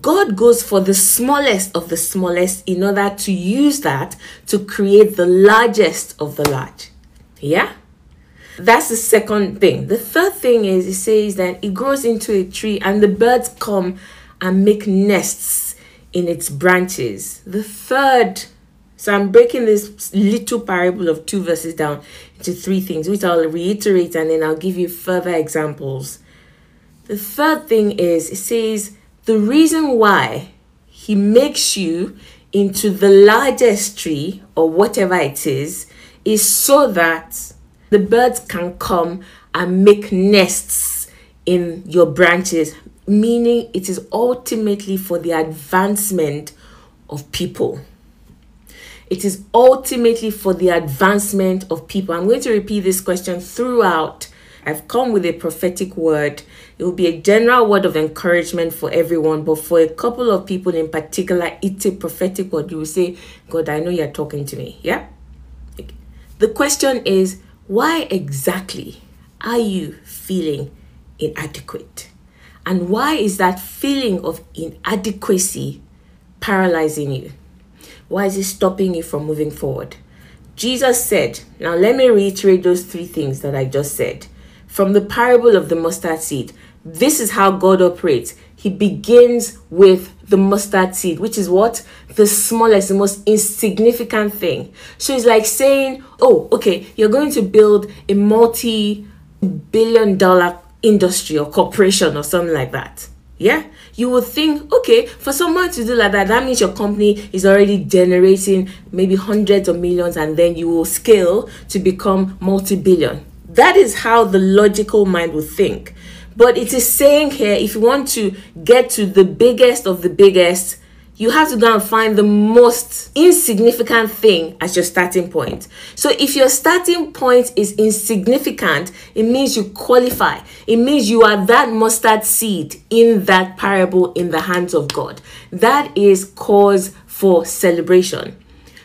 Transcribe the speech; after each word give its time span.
God 0.02 0.36
goes 0.36 0.62
for 0.62 0.80
the 0.82 0.92
smallest 0.92 1.74
of 1.74 1.88
the 1.88 1.96
smallest 1.96 2.68
in 2.68 2.84
order 2.84 3.08
to 3.08 3.32
use 3.32 3.80
that 3.80 4.16
to 4.48 4.58
create 4.58 5.16
the 5.16 5.24
largest 5.24 6.14
of 6.20 6.36
the 6.36 6.46
large. 6.50 6.90
Yeah? 7.40 7.72
That's 8.58 8.90
the 8.90 8.96
second 8.96 9.60
thing. 9.60 9.86
The 9.86 9.96
third 9.96 10.34
thing 10.34 10.66
is 10.66 10.86
it 10.86 10.94
says 10.94 11.36
that 11.36 11.64
it 11.64 11.72
grows 11.72 12.04
into 12.04 12.32
a 12.32 12.44
tree 12.44 12.78
and 12.80 13.02
the 13.02 13.08
birds 13.08 13.54
come 13.60 13.98
and 14.42 14.64
make 14.64 14.86
nests 14.86 15.67
in 16.18 16.26
its 16.26 16.50
branches. 16.50 17.40
The 17.46 17.62
third, 17.62 18.44
so 18.96 19.14
I'm 19.14 19.30
breaking 19.30 19.66
this 19.66 20.12
little 20.12 20.60
parable 20.60 21.08
of 21.08 21.26
two 21.26 21.42
verses 21.42 21.74
down 21.74 22.02
into 22.36 22.52
three 22.52 22.80
things, 22.80 23.08
which 23.08 23.22
I'll 23.22 23.48
reiterate 23.48 24.16
and 24.16 24.28
then 24.28 24.42
I'll 24.42 24.56
give 24.56 24.76
you 24.76 24.88
further 24.88 25.32
examples. 25.34 26.18
The 27.04 27.16
third 27.16 27.68
thing 27.68 27.92
is 27.92 28.30
it 28.30 28.36
says 28.36 28.96
the 29.26 29.38
reason 29.38 29.92
why 29.92 30.50
he 30.86 31.14
makes 31.14 31.76
you 31.76 32.18
into 32.52 32.90
the 32.90 33.08
largest 33.08 33.96
tree 33.96 34.42
or 34.56 34.68
whatever 34.68 35.14
it 35.14 35.46
is 35.46 35.86
is 36.24 36.46
so 36.46 36.90
that 36.92 37.52
the 37.90 37.98
birds 38.00 38.40
can 38.40 38.76
come 38.78 39.20
and 39.54 39.84
make 39.84 40.10
nests 40.10 41.10
in 41.46 41.84
your 41.86 42.06
branches, 42.06 42.74
meaning 43.08 43.70
it 43.72 43.88
is 43.88 44.06
ultimately 44.12 44.96
for 44.96 45.18
the 45.18 45.32
advancement 45.32 46.52
of 47.08 47.30
people. 47.32 47.80
It 49.08 49.24
is 49.24 49.42
ultimately 49.54 50.30
for 50.30 50.52
the 50.52 50.68
advancement 50.68 51.64
of 51.70 51.88
people. 51.88 52.14
I'm 52.14 52.26
going 52.26 52.42
to 52.42 52.52
repeat 52.52 52.80
this 52.80 53.00
question 53.00 53.40
throughout. 53.40 54.28
I've 54.66 54.86
come 54.86 55.12
with 55.12 55.24
a 55.24 55.32
prophetic 55.32 55.96
word. 55.96 56.42
It 56.76 56.84
will 56.84 56.92
be 56.92 57.06
a 57.06 57.18
general 57.18 57.66
word 57.66 57.86
of 57.86 57.96
encouragement 57.96 58.74
for 58.74 58.90
everyone, 58.92 59.44
but 59.44 59.56
for 59.56 59.80
a 59.80 59.88
couple 59.88 60.30
of 60.30 60.44
people 60.44 60.74
in 60.74 60.90
particular, 60.90 61.56
it's 61.62 61.86
a 61.86 61.92
prophetic 61.92 62.52
word. 62.52 62.70
You 62.70 62.78
will 62.78 62.86
say, 62.86 63.16
God, 63.48 63.70
I 63.70 63.80
know 63.80 63.90
you're 63.90 64.10
talking 64.10 64.44
to 64.44 64.56
me. 64.56 64.78
Yeah? 64.82 65.06
The 66.38 66.48
question 66.48 66.98
is, 67.06 67.40
why 67.66 68.06
exactly 68.10 69.00
are 69.40 69.58
you 69.58 69.94
feeling 70.04 70.70
inadequate? 71.18 72.10
And 72.68 72.90
why 72.90 73.14
is 73.14 73.38
that 73.38 73.58
feeling 73.58 74.22
of 74.26 74.44
inadequacy 74.54 75.80
paralyzing 76.38 77.12
you? 77.12 77.32
Why 78.08 78.26
is 78.26 78.36
it 78.36 78.44
stopping 78.44 78.94
you 78.94 79.02
from 79.02 79.24
moving 79.24 79.50
forward? 79.50 79.96
Jesus 80.54 81.02
said, 81.02 81.40
now 81.58 81.74
let 81.74 81.96
me 81.96 82.10
reiterate 82.10 82.62
those 82.62 82.84
three 82.84 83.06
things 83.06 83.40
that 83.40 83.54
I 83.54 83.64
just 83.64 83.94
said. 83.94 84.26
From 84.66 84.92
the 84.92 85.00
parable 85.00 85.56
of 85.56 85.70
the 85.70 85.76
mustard 85.76 86.20
seed, 86.20 86.52
this 86.84 87.20
is 87.20 87.30
how 87.30 87.52
God 87.52 87.80
operates. 87.80 88.34
He 88.54 88.68
begins 88.68 89.56
with 89.70 90.12
the 90.28 90.36
mustard 90.36 90.94
seed, 90.94 91.20
which 91.20 91.38
is 91.38 91.48
what? 91.48 91.82
The 92.16 92.26
smallest, 92.26 92.88
the 92.88 92.94
most 92.96 93.26
insignificant 93.26 94.34
thing. 94.34 94.74
So 94.98 95.16
it's 95.16 95.24
like 95.24 95.46
saying, 95.46 96.04
oh, 96.20 96.50
okay, 96.52 96.86
you're 96.96 97.08
going 97.08 97.32
to 97.32 97.40
build 97.40 97.90
a 98.10 98.12
multi 98.12 99.06
billion 99.72 100.18
dollar 100.18 100.58
industry 100.82 101.38
or 101.38 101.50
corporation 101.50 102.16
or 102.16 102.22
something 102.22 102.54
like 102.54 102.72
that. 102.72 103.08
Yeah, 103.38 103.64
you 103.94 104.10
would 104.10 104.24
think, 104.24 104.72
okay, 104.72 105.06
for 105.06 105.32
someone 105.32 105.70
to 105.70 105.84
do 105.84 105.94
like 105.94 106.10
that, 106.12 106.26
that 106.26 106.44
means 106.44 106.60
your 106.60 106.72
company 106.72 107.30
is 107.32 107.46
already 107.46 107.84
generating 107.84 108.68
maybe 108.90 109.14
hundreds 109.14 109.68
of 109.68 109.78
millions 109.78 110.16
and 110.16 110.36
then 110.36 110.56
you 110.56 110.68
will 110.68 110.84
scale 110.84 111.48
to 111.68 111.78
become 111.78 112.36
multi 112.40 112.74
billion. 112.74 113.24
That 113.48 113.76
is 113.76 114.00
how 114.00 114.24
the 114.24 114.40
logical 114.40 115.06
mind 115.06 115.34
would 115.34 115.48
think. 115.48 115.94
But 116.36 116.56
it 116.58 116.72
is 116.72 116.88
saying 116.88 117.32
here 117.32 117.54
if 117.54 117.74
you 117.74 117.80
want 117.80 118.08
to 118.08 118.36
get 118.64 118.90
to 118.90 119.06
the 119.06 119.24
biggest 119.24 119.86
of 119.86 120.02
the 120.02 120.10
biggest, 120.10 120.78
you 121.18 121.30
have 121.30 121.50
to 121.50 121.56
go 121.56 121.74
and 121.74 121.82
find 121.82 122.16
the 122.16 122.22
most 122.22 123.10
insignificant 123.14 124.10
thing 124.10 124.56
as 124.60 124.76
your 124.76 124.84
starting 124.84 125.28
point. 125.30 125.66
So 125.96 126.10
if 126.10 126.36
your 126.36 126.48
starting 126.48 127.12
point 127.12 127.52
is 127.56 127.72
insignificant, 127.72 128.92
it 129.16 129.24
means 129.24 129.56
you 129.56 129.64
qualify. 129.64 130.40
It 130.66 130.76
means 130.76 131.10
you 131.10 131.22
are 131.22 131.44
that 131.46 131.70
mustard 131.70 132.24
seed 132.24 132.80
in 132.88 133.24
that 133.24 133.56
parable 133.56 134.12
in 134.12 134.30
the 134.30 134.42
hands 134.42 134.74
of 134.74 134.88
God. 134.92 135.20
That 135.50 135.96
is 135.98 136.24
cause 136.24 136.94
for 137.06 137.44
celebration. 137.44 138.36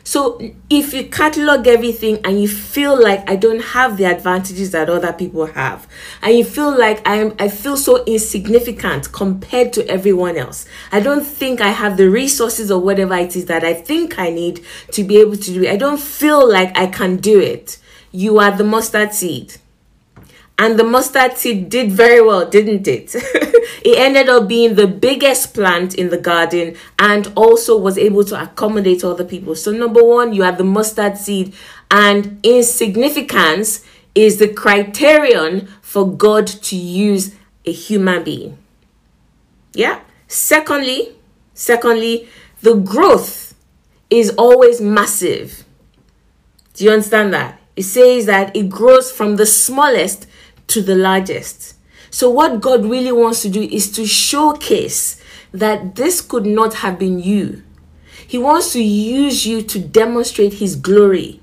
So 0.05 0.37
if 0.69 0.93
you 0.93 1.07
catalog 1.07 1.65
everything 1.65 2.19
and 2.25 2.41
you 2.41 2.47
feel 2.47 3.01
like 3.01 3.29
I 3.29 3.37
don't 3.37 3.61
have 3.61 3.95
the 3.95 4.03
advantages 4.03 4.71
that 4.71 4.89
other 4.89 5.13
people 5.13 5.45
have, 5.45 5.87
and 6.21 6.35
you 6.35 6.43
feel 6.43 6.77
like 6.77 7.07
I 7.07 7.15
am 7.15 7.35
I 7.39 7.47
feel 7.47 7.77
so 7.77 8.03
insignificant 8.03 9.13
compared 9.13 9.71
to 9.73 9.87
everyone 9.87 10.37
else. 10.37 10.65
I 10.91 10.99
don't 10.99 11.23
think 11.23 11.61
I 11.61 11.69
have 11.69 11.95
the 11.95 12.09
resources 12.09 12.69
or 12.69 12.81
whatever 12.81 13.15
it 13.15 13.35
is 13.35 13.45
that 13.45 13.63
I 13.63 13.73
think 13.73 14.19
I 14.19 14.29
need 14.29 14.65
to 14.91 15.03
be 15.03 15.17
able 15.17 15.37
to 15.37 15.53
do 15.53 15.63
it. 15.63 15.69
I 15.69 15.77
don't 15.77 15.99
feel 15.99 16.49
like 16.51 16.77
I 16.77 16.87
can 16.87 17.17
do 17.17 17.39
it. 17.39 17.79
You 18.11 18.39
are 18.39 18.51
the 18.51 18.65
mustard 18.65 19.13
seed. 19.13 19.55
And 20.57 20.77
the 20.77 20.83
mustard 20.83 21.37
seed 21.37 21.69
did 21.69 21.91
very 21.91 22.21
well, 22.21 22.47
didn't 22.47 22.87
it? 22.87 23.15
it 23.15 23.97
ended 23.97 24.29
up 24.29 24.47
being 24.47 24.75
the 24.75 24.87
biggest 24.87 25.53
plant 25.53 25.95
in 25.95 26.09
the 26.09 26.17
garden 26.17 26.75
and 26.99 27.31
also 27.35 27.77
was 27.77 27.97
able 27.97 28.23
to 28.25 28.41
accommodate 28.41 29.03
other 29.03 29.25
people. 29.25 29.55
So, 29.55 29.71
number 29.71 30.03
one, 30.03 30.31
you 30.33 30.43
have 30.43 30.57
the 30.57 30.63
mustard 30.63 31.17
seed, 31.17 31.53
and 31.89 32.39
insignificance 32.43 33.83
is 34.15 34.37
the 34.37 34.47
criterion 34.47 35.67
for 35.81 36.09
God 36.09 36.45
to 36.47 36.75
use 36.75 37.35
a 37.65 37.71
human 37.71 38.23
being. 38.23 38.57
Yeah. 39.73 40.01
Secondly, 40.27 41.15
secondly, 41.53 42.29
the 42.61 42.75
growth 42.75 43.55
is 44.09 44.31
always 44.37 44.79
massive. 44.79 45.65
Do 46.75 46.83
you 46.85 46.91
understand 46.91 47.33
that? 47.33 47.59
It 47.75 47.83
says 47.83 48.27
that 48.27 48.55
it 48.55 48.69
grows 48.69 49.11
from 49.11 49.35
the 49.35 49.45
smallest 49.45 50.27
to 50.67 50.82
the 50.82 50.95
largest. 50.95 51.76
So, 52.10 52.30
what 52.30 52.62
God 52.62 52.86
really 52.86 53.12
wants 53.12 53.41
to 53.41 53.49
do 53.49 53.62
is 53.63 53.91
to 53.93 54.06
showcase 54.06 55.19
that 55.52 55.95
this 55.95 56.21
could 56.21 56.45
not 56.45 56.76
have 56.76 56.99
been 56.99 57.19
you. 57.19 57.63
He 58.28 58.38
wants 58.38 58.73
to 58.73 58.84
use 58.84 59.45
you 59.45 59.62
to 59.63 59.80
demonstrate 59.80 60.54
His 60.54 60.76
glory. 60.76 61.39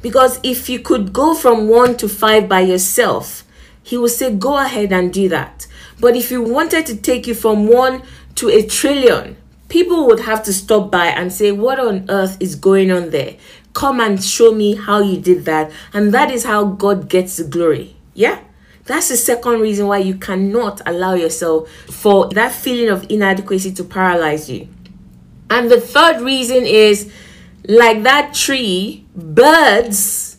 Because 0.00 0.40
if 0.42 0.68
you 0.68 0.80
could 0.80 1.12
go 1.12 1.34
from 1.34 1.68
one 1.68 1.96
to 1.98 2.08
five 2.08 2.48
by 2.48 2.60
yourself, 2.60 3.44
He 3.82 3.96
will 3.96 4.08
say, 4.08 4.34
Go 4.34 4.58
ahead 4.58 4.92
and 4.92 5.12
do 5.12 5.28
that. 5.28 5.66
But 6.00 6.16
if 6.16 6.30
you 6.30 6.42
wanted 6.42 6.86
to 6.86 6.96
take 6.96 7.26
you 7.26 7.34
from 7.34 7.68
one 7.68 8.02
to 8.36 8.48
a 8.48 8.66
trillion, 8.66 9.36
people 9.68 10.06
would 10.06 10.20
have 10.20 10.42
to 10.44 10.52
stop 10.52 10.90
by 10.90 11.06
and 11.06 11.32
say, 11.32 11.52
What 11.52 11.78
on 11.78 12.06
earth 12.10 12.36
is 12.40 12.56
going 12.56 12.90
on 12.90 13.10
there? 13.10 13.36
Come 13.72 14.00
and 14.00 14.22
show 14.22 14.52
me 14.52 14.74
how 14.74 15.00
you 15.00 15.18
did 15.18 15.44
that. 15.46 15.70
And 15.92 16.12
that 16.12 16.30
is 16.30 16.44
how 16.44 16.64
God 16.64 17.08
gets 17.08 17.36
the 17.36 17.44
glory. 17.44 17.96
Yeah? 18.14 18.40
That's 18.84 19.08
the 19.08 19.16
second 19.16 19.60
reason 19.60 19.86
why 19.86 19.98
you 19.98 20.16
cannot 20.16 20.80
allow 20.86 21.14
yourself 21.14 21.70
for 21.70 22.28
that 22.30 22.52
feeling 22.52 22.88
of 22.88 23.06
inadequacy 23.08 23.72
to 23.74 23.84
paralyze 23.84 24.50
you. 24.50 24.68
And 25.48 25.70
the 25.70 25.80
third 25.80 26.20
reason 26.20 26.64
is 26.64 27.12
like 27.68 28.02
that 28.02 28.34
tree, 28.34 29.06
birds 29.14 30.38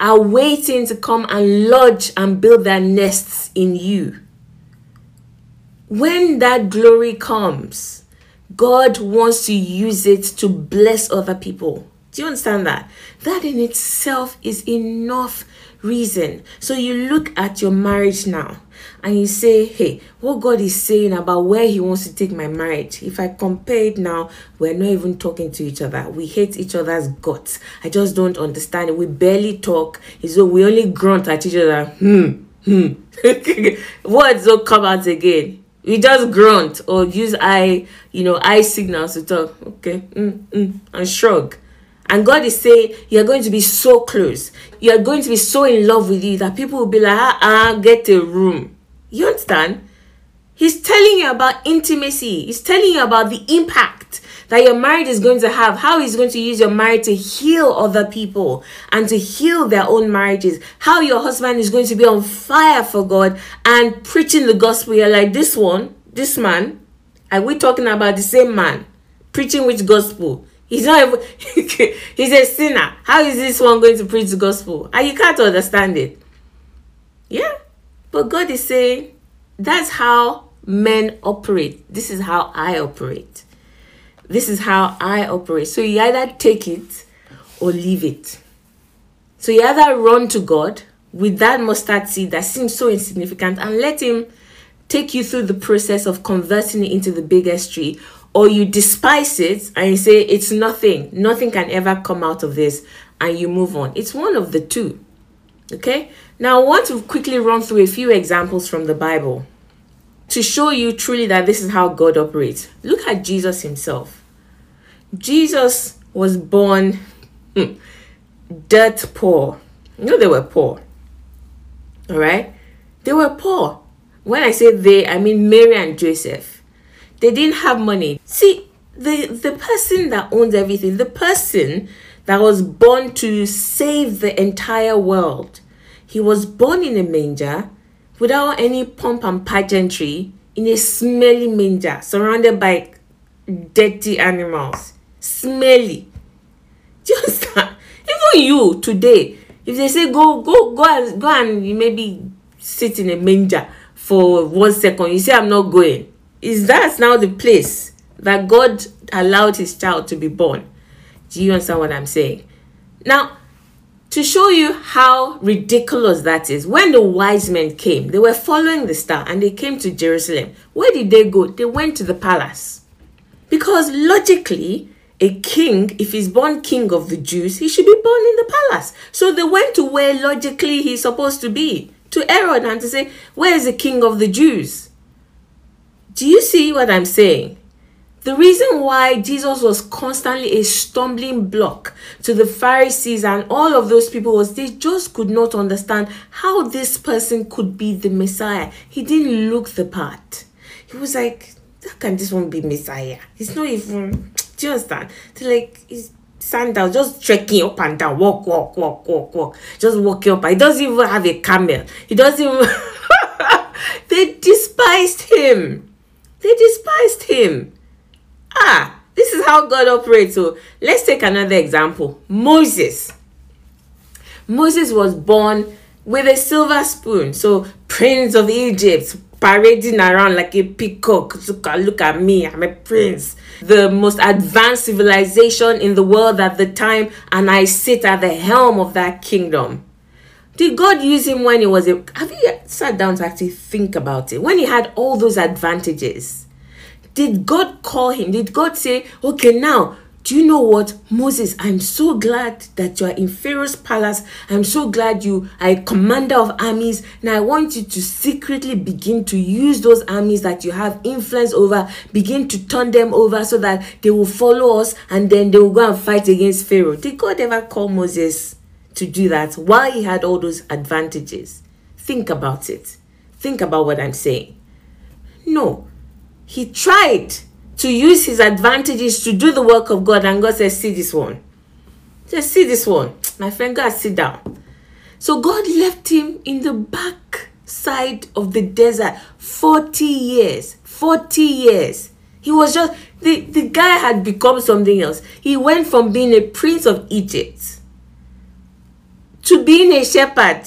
are 0.00 0.20
waiting 0.20 0.86
to 0.86 0.96
come 0.96 1.26
and 1.28 1.68
lodge 1.68 2.12
and 2.16 2.40
build 2.40 2.64
their 2.64 2.80
nests 2.80 3.50
in 3.54 3.76
you. 3.76 4.20
When 5.88 6.38
that 6.38 6.70
glory 6.70 7.14
comes, 7.14 8.04
God 8.54 8.98
wants 8.98 9.46
to 9.46 9.52
use 9.52 10.06
it 10.06 10.22
to 10.38 10.48
bless 10.48 11.10
other 11.10 11.34
people. 11.34 11.86
Do 12.12 12.22
you 12.22 12.28
understand 12.28 12.66
that? 12.66 12.90
That 13.24 13.44
in 13.44 13.58
itself 13.58 14.38
is 14.42 14.66
enough 14.68 15.44
reason. 15.82 16.42
So 16.60 16.74
you 16.74 17.08
look 17.08 17.36
at 17.38 17.62
your 17.62 17.70
marriage 17.70 18.26
now 18.26 18.60
and 19.02 19.18
you 19.18 19.26
say, 19.26 19.64
hey, 19.64 20.00
what 20.20 20.40
God 20.40 20.60
is 20.60 20.80
saying 20.80 21.12
about 21.12 21.42
where 21.42 21.66
He 21.66 21.80
wants 21.80 22.06
to 22.06 22.14
take 22.14 22.32
my 22.32 22.48
marriage. 22.48 23.02
If 23.02 23.20
I 23.20 23.28
compare 23.28 23.84
it 23.84 23.98
now, 23.98 24.30
we're 24.58 24.74
not 24.74 24.88
even 24.88 25.18
talking 25.18 25.50
to 25.52 25.64
each 25.64 25.82
other. 25.82 26.08
We 26.10 26.26
hate 26.26 26.56
each 26.56 26.74
other's 26.74 27.08
guts. 27.08 27.60
I 27.84 27.88
just 27.88 28.16
don't 28.16 28.38
understand 28.38 28.90
it. 28.90 28.98
We 28.98 29.06
barely 29.06 29.58
talk. 29.58 30.00
So 30.26 30.44
we 30.44 30.64
only 30.64 30.90
grunt 30.90 31.28
at 31.28 31.46
each 31.46 31.56
other. 31.56 31.86
Hmm, 31.86 32.44
hmm. 32.64 32.94
Words 34.08 34.44
don't 34.44 34.66
come 34.66 34.84
out 34.84 35.06
again. 35.06 35.64
We 35.84 35.98
just 35.98 36.30
grunt 36.32 36.82
or 36.86 37.06
use 37.06 37.34
eye, 37.40 37.86
you 38.12 38.24
know, 38.24 38.38
eye 38.42 38.60
signals 38.60 39.14
to 39.14 39.24
talk. 39.24 39.54
Okay, 39.66 40.00
mm, 40.00 40.38
mm, 40.48 40.80
and 40.92 41.08
shrug. 41.08 41.56
And 42.10 42.24
God 42.24 42.44
is 42.44 42.58
saying, 42.60 42.94
You're 43.08 43.24
going 43.24 43.42
to 43.42 43.50
be 43.50 43.60
so 43.60 44.00
close. 44.00 44.50
You're 44.80 44.98
going 44.98 45.22
to 45.22 45.28
be 45.28 45.36
so 45.36 45.64
in 45.64 45.86
love 45.86 46.08
with 46.08 46.22
you 46.22 46.38
that 46.38 46.56
people 46.56 46.78
will 46.78 46.86
be 46.86 47.00
like, 47.00 47.18
Ah, 47.18 47.38
ah 47.40 47.78
get 47.80 48.08
a 48.08 48.20
room. 48.20 48.76
You 49.10 49.26
understand? 49.26 49.88
He's 50.54 50.80
telling 50.82 51.18
you 51.18 51.30
about 51.30 51.66
intimacy. 51.66 52.46
He's 52.46 52.60
telling 52.60 52.92
you 52.92 53.02
about 53.04 53.30
the 53.30 53.44
impact 53.48 54.20
that 54.48 54.62
your 54.62 54.74
marriage 54.74 55.06
is 55.06 55.20
going 55.20 55.40
to 55.40 55.48
have, 55.48 55.78
how 55.78 56.00
he's 56.00 56.16
going 56.16 56.30
to 56.30 56.40
use 56.40 56.58
your 56.58 56.70
marriage 56.70 57.04
to 57.04 57.14
heal 57.14 57.66
other 57.72 58.06
people 58.06 58.64
and 58.90 59.08
to 59.08 59.16
heal 59.18 59.68
their 59.68 59.84
own 59.86 60.10
marriages, 60.10 60.58
how 60.80 61.00
your 61.00 61.20
husband 61.20 61.58
is 61.58 61.70
going 61.70 61.86
to 61.86 61.94
be 61.94 62.04
on 62.04 62.22
fire 62.22 62.82
for 62.82 63.06
God 63.06 63.38
and 63.64 64.02
preaching 64.02 64.46
the 64.46 64.54
gospel. 64.54 64.94
You're 64.94 65.08
like, 65.08 65.32
this 65.32 65.56
one, 65.56 65.94
this 66.12 66.36
man, 66.36 66.80
are 67.30 67.42
we 67.42 67.58
talking 67.58 67.86
about 67.86 68.16
the 68.16 68.22
same 68.22 68.54
man? 68.54 68.86
Preaching 69.32 69.66
which 69.66 69.84
gospel? 69.84 70.46
He's 70.68 70.84
not 70.84 71.08
even, 71.08 71.20
he's 72.14 72.32
a 72.32 72.44
sinner. 72.44 72.94
How 73.04 73.22
is 73.22 73.36
this 73.36 73.60
one 73.60 73.80
going 73.80 73.98
to 73.98 74.04
preach 74.04 74.30
the 74.30 74.36
gospel? 74.36 74.90
And 74.92 75.06
you 75.08 75.14
can't 75.14 75.40
understand 75.40 75.96
it. 75.96 76.20
Yeah. 77.28 77.52
But 78.10 78.28
God 78.28 78.50
is 78.50 78.66
saying, 78.66 79.14
that's 79.58 79.90
how 79.90 80.50
men 80.64 81.18
operate. 81.22 81.92
This 81.92 82.10
is 82.10 82.20
how 82.20 82.52
I 82.54 82.78
operate. 82.78 83.44
This 84.28 84.48
is 84.48 84.60
how 84.60 84.96
I 85.00 85.26
operate. 85.26 85.68
So 85.68 85.80
you 85.80 86.00
either 86.00 86.32
take 86.38 86.68
it 86.68 87.06
or 87.60 87.72
leave 87.72 88.04
it. 88.04 88.38
So 89.38 89.52
you 89.52 89.62
either 89.62 89.98
run 89.98 90.28
to 90.28 90.40
God 90.40 90.82
with 91.12 91.38
that 91.38 91.60
mustard 91.60 92.08
seed 92.08 92.30
that 92.32 92.44
seems 92.44 92.74
so 92.74 92.88
insignificant 92.88 93.58
and 93.58 93.78
let 93.78 94.02
Him 94.02 94.26
take 94.88 95.14
you 95.14 95.24
through 95.24 95.42
the 95.42 95.54
process 95.54 96.06
of 96.06 96.22
converting 96.22 96.84
it 96.84 96.92
into 96.92 97.12
the 97.12 97.22
biggest 97.22 97.72
tree, 97.72 97.98
or 98.38 98.46
you 98.46 98.64
despise 98.64 99.40
it 99.40 99.68
and 99.74 99.90
you 99.90 99.96
say 99.96 100.20
it's 100.20 100.52
nothing, 100.52 101.08
nothing 101.10 101.50
can 101.50 101.68
ever 101.72 102.00
come 102.04 102.22
out 102.22 102.44
of 102.44 102.54
this, 102.54 102.86
and 103.20 103.36
you 103.36 103.48
move 103.48 103.74
on. 103.74 103.90
It's 103.96 104.14
one 104.14 104.36
of 104.36 104.52
the 104.52 104.60
two. 104.60 105.04
Okay, 105.72 106.12
now 106.38 106.62
I 106.62 106.64
want 106.64 106.86
to 106.86 107.02
quickly 107.02 107.40
run 107.40 107.62
through 107.62 107.82
a 107.82 107.86
few 107.88 108.12
examples 108.12 108.68
from 108.68 108.84
the 108.84 108.94
Bible 108.94 109.44
to 110.28 110.40
show 110.40 110.70
you 110.70 110.92
truly 110.92 111.26
that 111.26 111.46
this 111.46 111.60
is 111.60 111.72
how 111.72 111.88
God 111.88 112.16
operates. 112.16 112.68
Look 112.84 113.00
at 113.08 113.24
Jesus 113.24 113.62
himself. 113.62 114.22
Jesus 115.16 115.98
was 116.14 116.36
born 116.36 117.00
hmm, 117.56 117.72
dirt 118.68 119.04
poor. 119.14 119.58
You 119.98 120.04
know, 120.04 120.16
they 120.16 120.28
were 120.28 120.42
poor. 120.42 120.80
All 122.08 122.18
right? 122.18 122.54
They 123.02 123.12
were 123.12 123.30
poor. 123.30 123.82
When 124.22 124.44
I 124.44 124.52
say 124.52 124.76
they, 124.76 125.08
I 125.08 125.18
mean 125.18 125.48
Mary 125.50 125.74
and 125.74 125.98
Joseph. 125.98 126.57
They 127.20 127.32
didn't 127.32 127.56
have 127.56 127.80
money. 127.80 128.20
See, 128.24 128.68
the, 128.96 129.26
the 129.26 129.52
person 129.52 130.10
that 130.10 130.32
owns 130.32 130.54
everything, 130.54 130.96
the 130.96 131.04
person 131.06 131.88
that 132.26 132.40
was 132.40 132.62
born 132.62 133.14
to 133.14 133.46
save 133.46 134.20
the 134.20 134.40
entire 134.40 134.98
world, 134.98 135.60
he 136.06 136.20
was 136.20 136.46
born 136.46 136.82
in 136.82 136.96
a 136.96 137.02
manger 137.02 137.70
without 138.18 138.58
any 138.60 138.84
pomp 138.84 139.24
and 139.24 139.46
pageantry 139.46 140.32
in 140.54 140.66
a 140.66 140.76
smelly 140.76 141.48
manger 141.48 142.00
surrounded 142.02 142.58
by 142.58 142.90
dirty 143.72 144.18
animals. 144.18 144.94
Smelly. 145.20 146.08
Just. 147.04 147.46
Even 147.56 148.46
you 148.46 148.80
today, 148.80 149.38
if 149.66 149.76
they 149.76 149.88
say 149.88 150.10
go, 150.10 150.42
go, 150.42 150.74
go 150.74 150.84
and 150.84 151.20
go 151.20 151.28
and 151.28 151.62
maybe 151.78 152.22
sit 152.58 152.98
in 152.98 153.10
a 153.10 153.16
manger 153.16 153.68
for 153.94 154.46
one 154.46 154.72
second, 154.72 155.12
you 155.12 155.18
say 155.18 155.32
I'm 155.32 155.48
not 155.48 155.62
going. 155.62 156.12
Is 156.40 156.66
that 156.68 156.98
now 156.98 157.16
the 157.16 157.28
place 157.28 157.92
that 158.18 158.48
God 158.48 158.86
allowed 159.12 159.56
his 159.56 159.76
child 159.76 160.08
to 160.08 160.16
be 160.16 160.28
born? 160.28 160.68
Do 161.30 161.42
you 161.42 161.52
understand 161.52 161.80
what 161.80 161.92
I'm 161.92 162.06
saying? 162.06 162.46
Now, 163.04 163.36
to 164.10 164.22
show 164.22 164.48
you 164.48 164.72
how 164.72 165.38
ridiculous 165.40 166.22
that 166.22 166.48
is, 166.48 166.66
when 166.66 166.92
the 166.92 167.02
wise 167.02 167.50
men 167.50 167.76
came, 167.76 168.08
they 168.08 168.18
were 168.18 168.34
following 168.34 168.86
the 168.86 168.94
star 168.94 169.24
and 169.28 169.42
they 169.42 169.50
came 169.50 169.78
to 169.80 169.90
Jerusalem. 169.90 170.54
Where 170.72 170.90
did 170.92 171.10
they 171.10 171.28
go? 171.28 171.46
They 171.46 171.66
went 171.66 171.96
to 171.98 172.04
the 172.04 172.14
palace. 172.14 172.82
Because 173.50 173.90
logically, 173.90 174.88
a 175.20 175.40
king, 175.40 175.96
if 175.98 176.12
he's 176.12 176.28
born 176.28 176.62
king 176.62 176.92
of 176.92 177.08
the 177.08 177.16
Jews, 177.16 177.58
he 177.58 177.68
should 177.68 177.86
be 177.86 178.00
born 178.02 178.20
in 178.20 178.36
the 178.36 178.54
palace. 178.70 178.92
So 179.12 179.32
they 179.32 179.42
went 179.42 179.74
to 179.74 179.84
where 179.84 180.14
logically 180.14 180.82
he's 180.82 181.02
supposed 181.02 181.40
to 181.42 181.50
be, 181.50 181.92
to 182.10 182.24
Herod, 182.28 182.64
and 182.64 182.80
to 182.80 182.88
say, 182.88 183.10
Where 183.34 183.54
is 183.54 183.64
the 183.64 183.72
king 183.72 184.04
of 184.04 184.18
the 184.18 184.28
Jews? 184.28 184.87
Do 186.18 186.26
you 186.26 186.42
see 186.42 186.72
what 186.72 186.90
I'm 186.90 187.04
saying? 187.04 187.58
The 188.22 188.34
reason 188.34 188.80
why 188.80 189.20
Jesus 189.20 189.62
was 189.62 189.80
constantly 189.80 190.58
a 190.58 190.64
stumbling 190.64 191.48
block 191.48 191.94
to 192.24 192.34
the 192.34 192.44
Pharisees 192.44 193.22
and 193.22 193.46
all 193.48 193.72
of 193.72 193.88
those 193.88 194.10
people 194.10 194.34
was 194.34 194.54
they 194.54 194.70
just 194.70 195.14
could 195.14 195.30
not 195.30 195.54
understand 195.54 196.08
how 196.30 196.66
this 196.66 196.98
person 196.98 197.48
could 197.48 197.78
be 197.78 197.94
the 197.94 198.08
Messiah. 198.08 198.72
He 198.88 199.04
didn't 199.04 199.48
look 199.50 199.68
the 199.68 199.84
part. 199.84 200.44
He 200.90 200.96
was 200.96 201.14
like, 201.14 201.54
how 201.84 201.94
can 201.94 202.16
this 202.16 202.32
one 202.32 202.50
be 202.50 202.62
Messiah? 202.62 203.18
He's 203.36 203.54
not 203.54 203.68
even, 203.68 204.32
do 204.56 204.66
you 204.66 204.72
understand? 204.72 205.10
They're 205.36 205.54
like, 205.54 205.84
he's 205.86 206.10
sandals, 206.40 206.94
just 206.94 207.22
trekking 207.22 207.62
up 207.62 207.78
and 207.78 207.96
down, 207.96 208.18
walk, 208.18 208.44
walk, 208.44 208.76
walk, 208.76 209.06
walk, 209.06 209.32
walk, 209.36 209.56
just 209.78 209.96
walking 209.96 210.32
up. 210.32 210.44
He 210.44 210.56
doesn't 210.56 210.84
even 210.84 211.06
have 211.06 211.24
a 211.24 211.38
camel. 211.38 211.84
He 212.08 212.16
doesn't 212.16 212.44
even, 212.44 212.68
they 214.08 214.34
despised 214.34 215.22
him. 215.22 215.87
They 216.40 216.54
despised 216.54 217.22
him. 217.24 217.72
Ah, 218.54 219.00
this 219.14 219.32
is 219.32 219.44
how 219.44 219.66
God 219.66 219.88
operates. 219.88 220.34
So 220.34 220.56
let's 220.80 221.04
take 221.04 221.22
another 221.22 221.56
example 221.56 222.20
Moses. 222.28 223.12
Moses 224.46 224.92
was 224.92 225.14
born 225.14 225.76
with 226.08 226.26
a 226.26 226.36
silver 226.36 226.82
spoon. 226.84 227.34
So, 227.34 227.66
Prince 227.86 228.34
of 228.34 228.48
Egypt, 228.48 229.14
parading 229.40 230.00
around 230.00 230.36
like 230.36 230.54
a 230.54 230.62
peacock. 230.62 231.46
Look, 231.46 231.66
look 231.66 232.00
at 232.00 232.22
me, 232.22 232.46
I'm 232.46 232.62
a 232.62 232.72
prince. 232.72 233.36
The 233.60 233.90
most 233.90 234.18
advanced 234.22 234.86
civilization 234.86 235.82
in 235.82 235.94
the 235.94 236.02
world 236.02 236.40
at 236.40 236.56
the 236.56 236.66
time, 236.66 237.10
and 237.30 237.50
I 237.50 237.66
sit 237.66 238.06
at 238.06 238.22
the 238.22 238.32
helm 238.32 238.80
of 238.80 238.94
that 238.94 239.20
kingdom. 239.20 239.84
Did 240.58 240.76
God 240.76 241.04
use 241.04 241.28
him 241.28 241.44
when 241.44 241.60
he 241.60 241.66
was 241.66 241.86
a. 241.86 242.02
Have 242.16 242.32
you 242.32 242.58
sat 242.66 242.98
down 242.98 243.14
to 243.14 243.24
actually 243.24 243.50
think 243.50 243.94
about 243.94 244.32
it? 244.32 244.42
When 244.42 244.58
he 244.58 244.66
had 244.66 244.90
all 244.96 245.16
those 245.16 245.38
advantages? 245.38 246.46
Did 247.14 247.46
God 247.46 247.80
call 247.82 248.10
him? 248.10 248.32
Did 248.32 248.52
God 248.52 248.76
say, 248.76 249.06
okay, 249.22 249.52
now, 249.52 249.96
do 250.24 250.34
you 250.34 250.44
know 250.44 250.60
what? 250.60 250.98
Moses, 251.10 251.54
I'm 251.60 251.78
so 251.78 252.18
glad 252.18 252.62
that 252.74 252.98
you 252.98 253.06
are 253.06 253.12
in 253.12 253.28
Pharaoh's 253.28 253.76
palace. 253.76 254.22
I'm 254.50 254.64
so 254.64 254.90
glad 254.90 255.24
you 255.24 255.48
are 255.60 255.68
a 255.68 255.80
commander 255.80 256.34
of 256.34 256.60
armies. 256.60 257.04
Now 257.22 257.36
I 257.36 257.40
want 257.40 257.76
you 257.76 257.84
to 257.84 258.02
secretly 258.02 258.74
begin 258.74 259.24
to 259.26 259.38
use 259.38 259.80
those 259.80 260.02
armies 260.02 260.42
that 260.42 260.64
you 260.64 260.72
have 260.72 261.00
influence 261.04 261.54
over, 261.54 261.88
begin 262.12 262.48
to 262.48 262.66
turn 262.66 262.90
them 262.90 263.14
over 263.14 263.44
so 263.44 263.58
that 263.58 263.84
they 264.02 264.10
will 264.10 264.26
follow 264.26 264.80
us 264.80 264.96
and 265.08 265.30
then 265.30 265.52
they 265.52 265.58
will 265.58 265.70
go 265.70 265.92
and 265.92 265.98
fight 265.98 266.26
against 266.26 266.66
Pharaoh. 266.66 266.96
Did 266.96 267.16
God 267.16 267.38
ever 267.40 267.62
call 267.62 267.88
Moses 267.88 268.57
to 268.98 269.06
do 269.06 269.28
that 269.28 269.54
while 269.54 269.90
he 269.90 270.04
had 270.04 270.24
all 270.24 270.38
those 270.38 270.62
advantages? 270.70 271.62
Think 271.96 272.30
about 272.30 272.68
it. 272.70 272.96
Think 273.38 273.60
about 273.60 273.86
what 273.86 274.00
I'm 274.00 274.12
saying. 274.12 274.56
No, 275.46 275.86
he 276.46 276.70
tried 276.70 277.34
to 277.78 277.92
use 277.92 278.26
his 278.26 278.40
advantages 278.40 279.22
to 279.24 279.32
do 279.32 279.52
the 279.52 279.62
work 279.62 279.90
of 279.90 280.04
God, 280.04 280.24
and 280.24 280.42
God 280.42 280.54
says, 280.54 280.78
See 280.78 280.92
this 280.92 281.14
one. 281.14 281.42
Just 282.28 282.52
see 282.52 282.64
this 282.64 282.86
one. 282.86 283.14
My 283.38 283.50
friend, 283.50 283.74
God, 283.74 283.90
sit 283.90 284.16
down. 284.16 284.62
So 285.18 285.40
God 285.40 285.66
left 285.68 286.10
him 286.10 286.40
in 286.44 286.62
the 286.62 286.72
back 286.72 287.48
side 287.64 288.26
of 288.36 288.52
the 288.52 288.62
desert 288.62 289.16
40 289.38 290.04
years. 290.04 290.74
40 290.84 291.42
years. 291.42 292.10
He 292.40 292.52
was 292.52 292.74
just 292.74 292.94
the, 293.20 293.40
the 293.40 293.68
guy 293.68 293.96
had 293.96 294.24
become 294.24 294.60
something 294.60 295.00
else. 295.00 295.22
He 295.40 295.56
went 295.56 295.86
from 295.86 296.12
being 296.12 296.32
a 296.32 296.40
prince 296.40 296.86
of 296.86 297.06
Egypt 297.10 297.77
to 299.48 299.64
being 299.64 299.92
a 299.92 300.04
shepherd, 300.04 300.62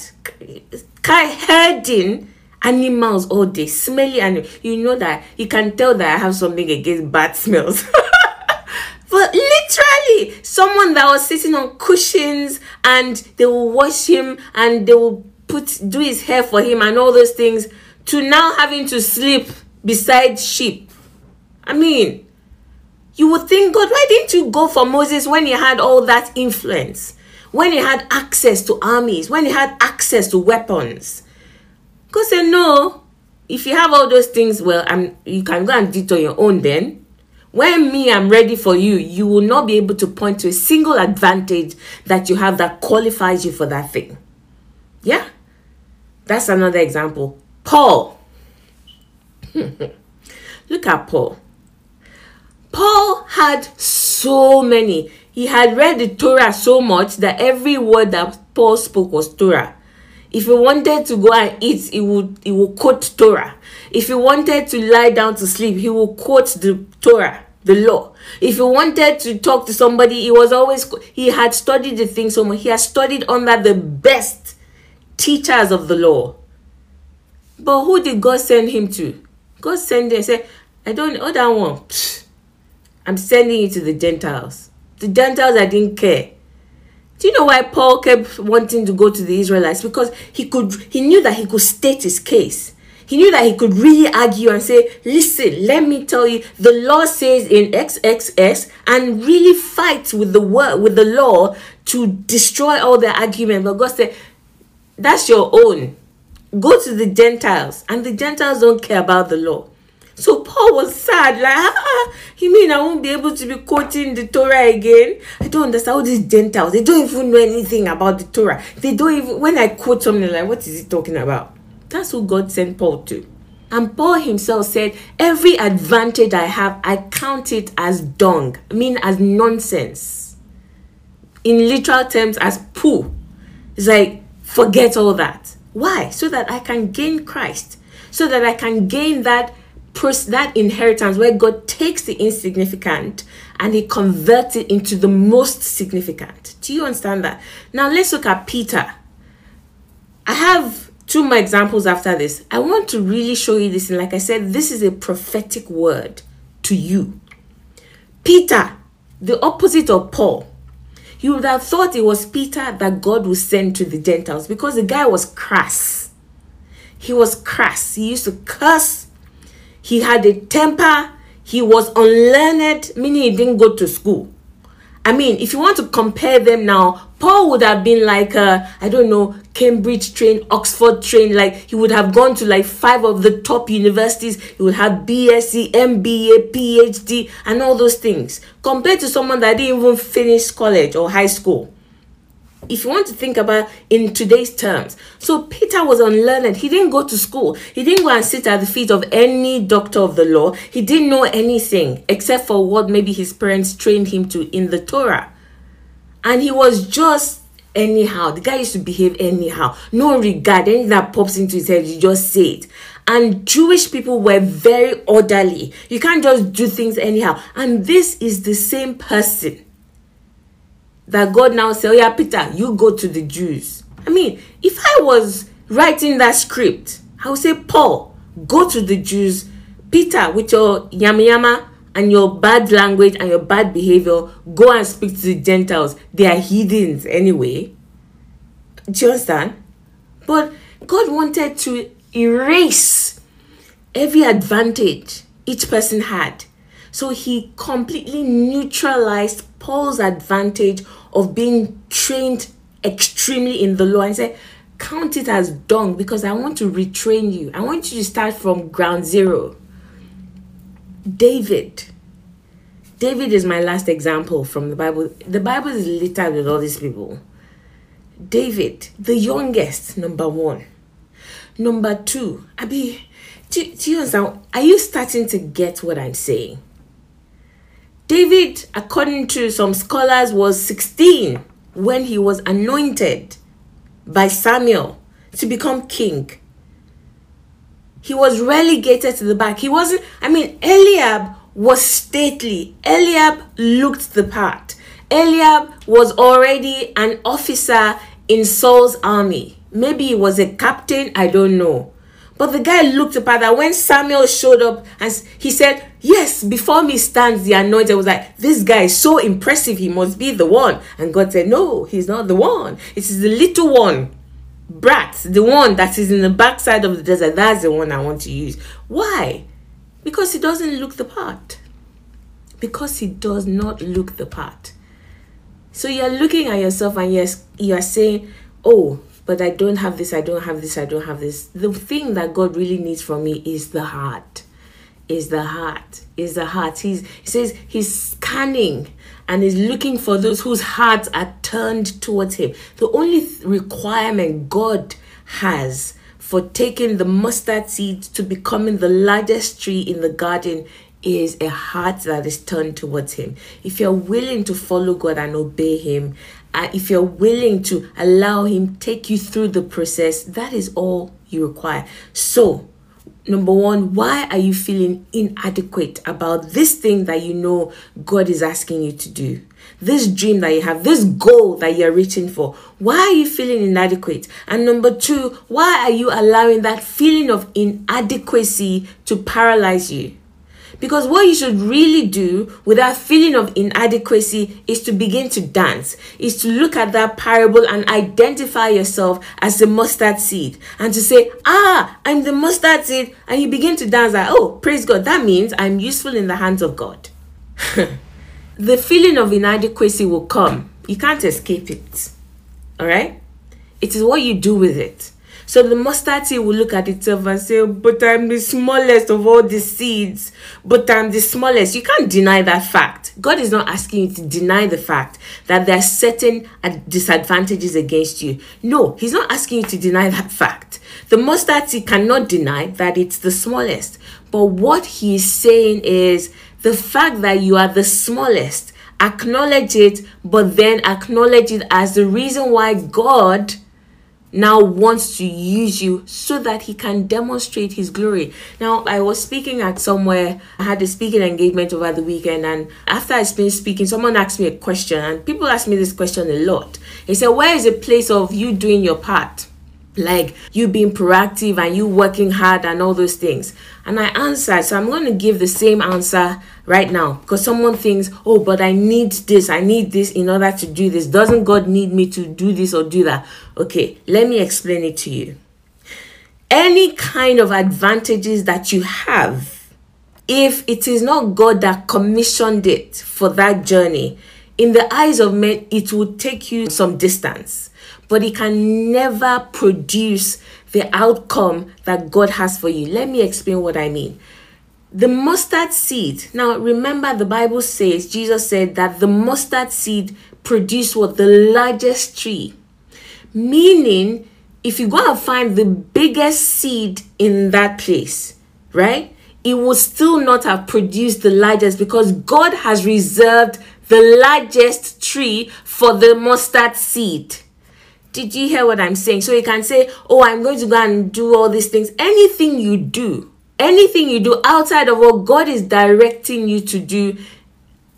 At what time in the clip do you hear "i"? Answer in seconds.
6.16-6.18, 21.62-21.72, 80.84-80.92, 85.56-85.66, 112.70-112.78, 115.40-115.48, 119.56-119.68, 126.34-126.44, 126.84-126.98, 128.70-128.74, 136.50-136.58, 138.44-138.52, 150.26-150.34, 152.50-152.58, 154.12-154.18, 175.04-175.12, 178.80-178.88, 224.06-224.10, 224.78-225.02, 227.24-227.30, 256.22-256.32, 257.54-257.60, 290.20-290.28, 301.16-301.28, 307.92-307.94, 317.92-318.02, 329.40-329.50, 330.12-330.20, 330.76-330.84, 438.84-439.00, 440.58-440.64, 443.14-443.24, 454.00-454.06, 458.60-458.72, 459.50-459.60, 483.74-483.88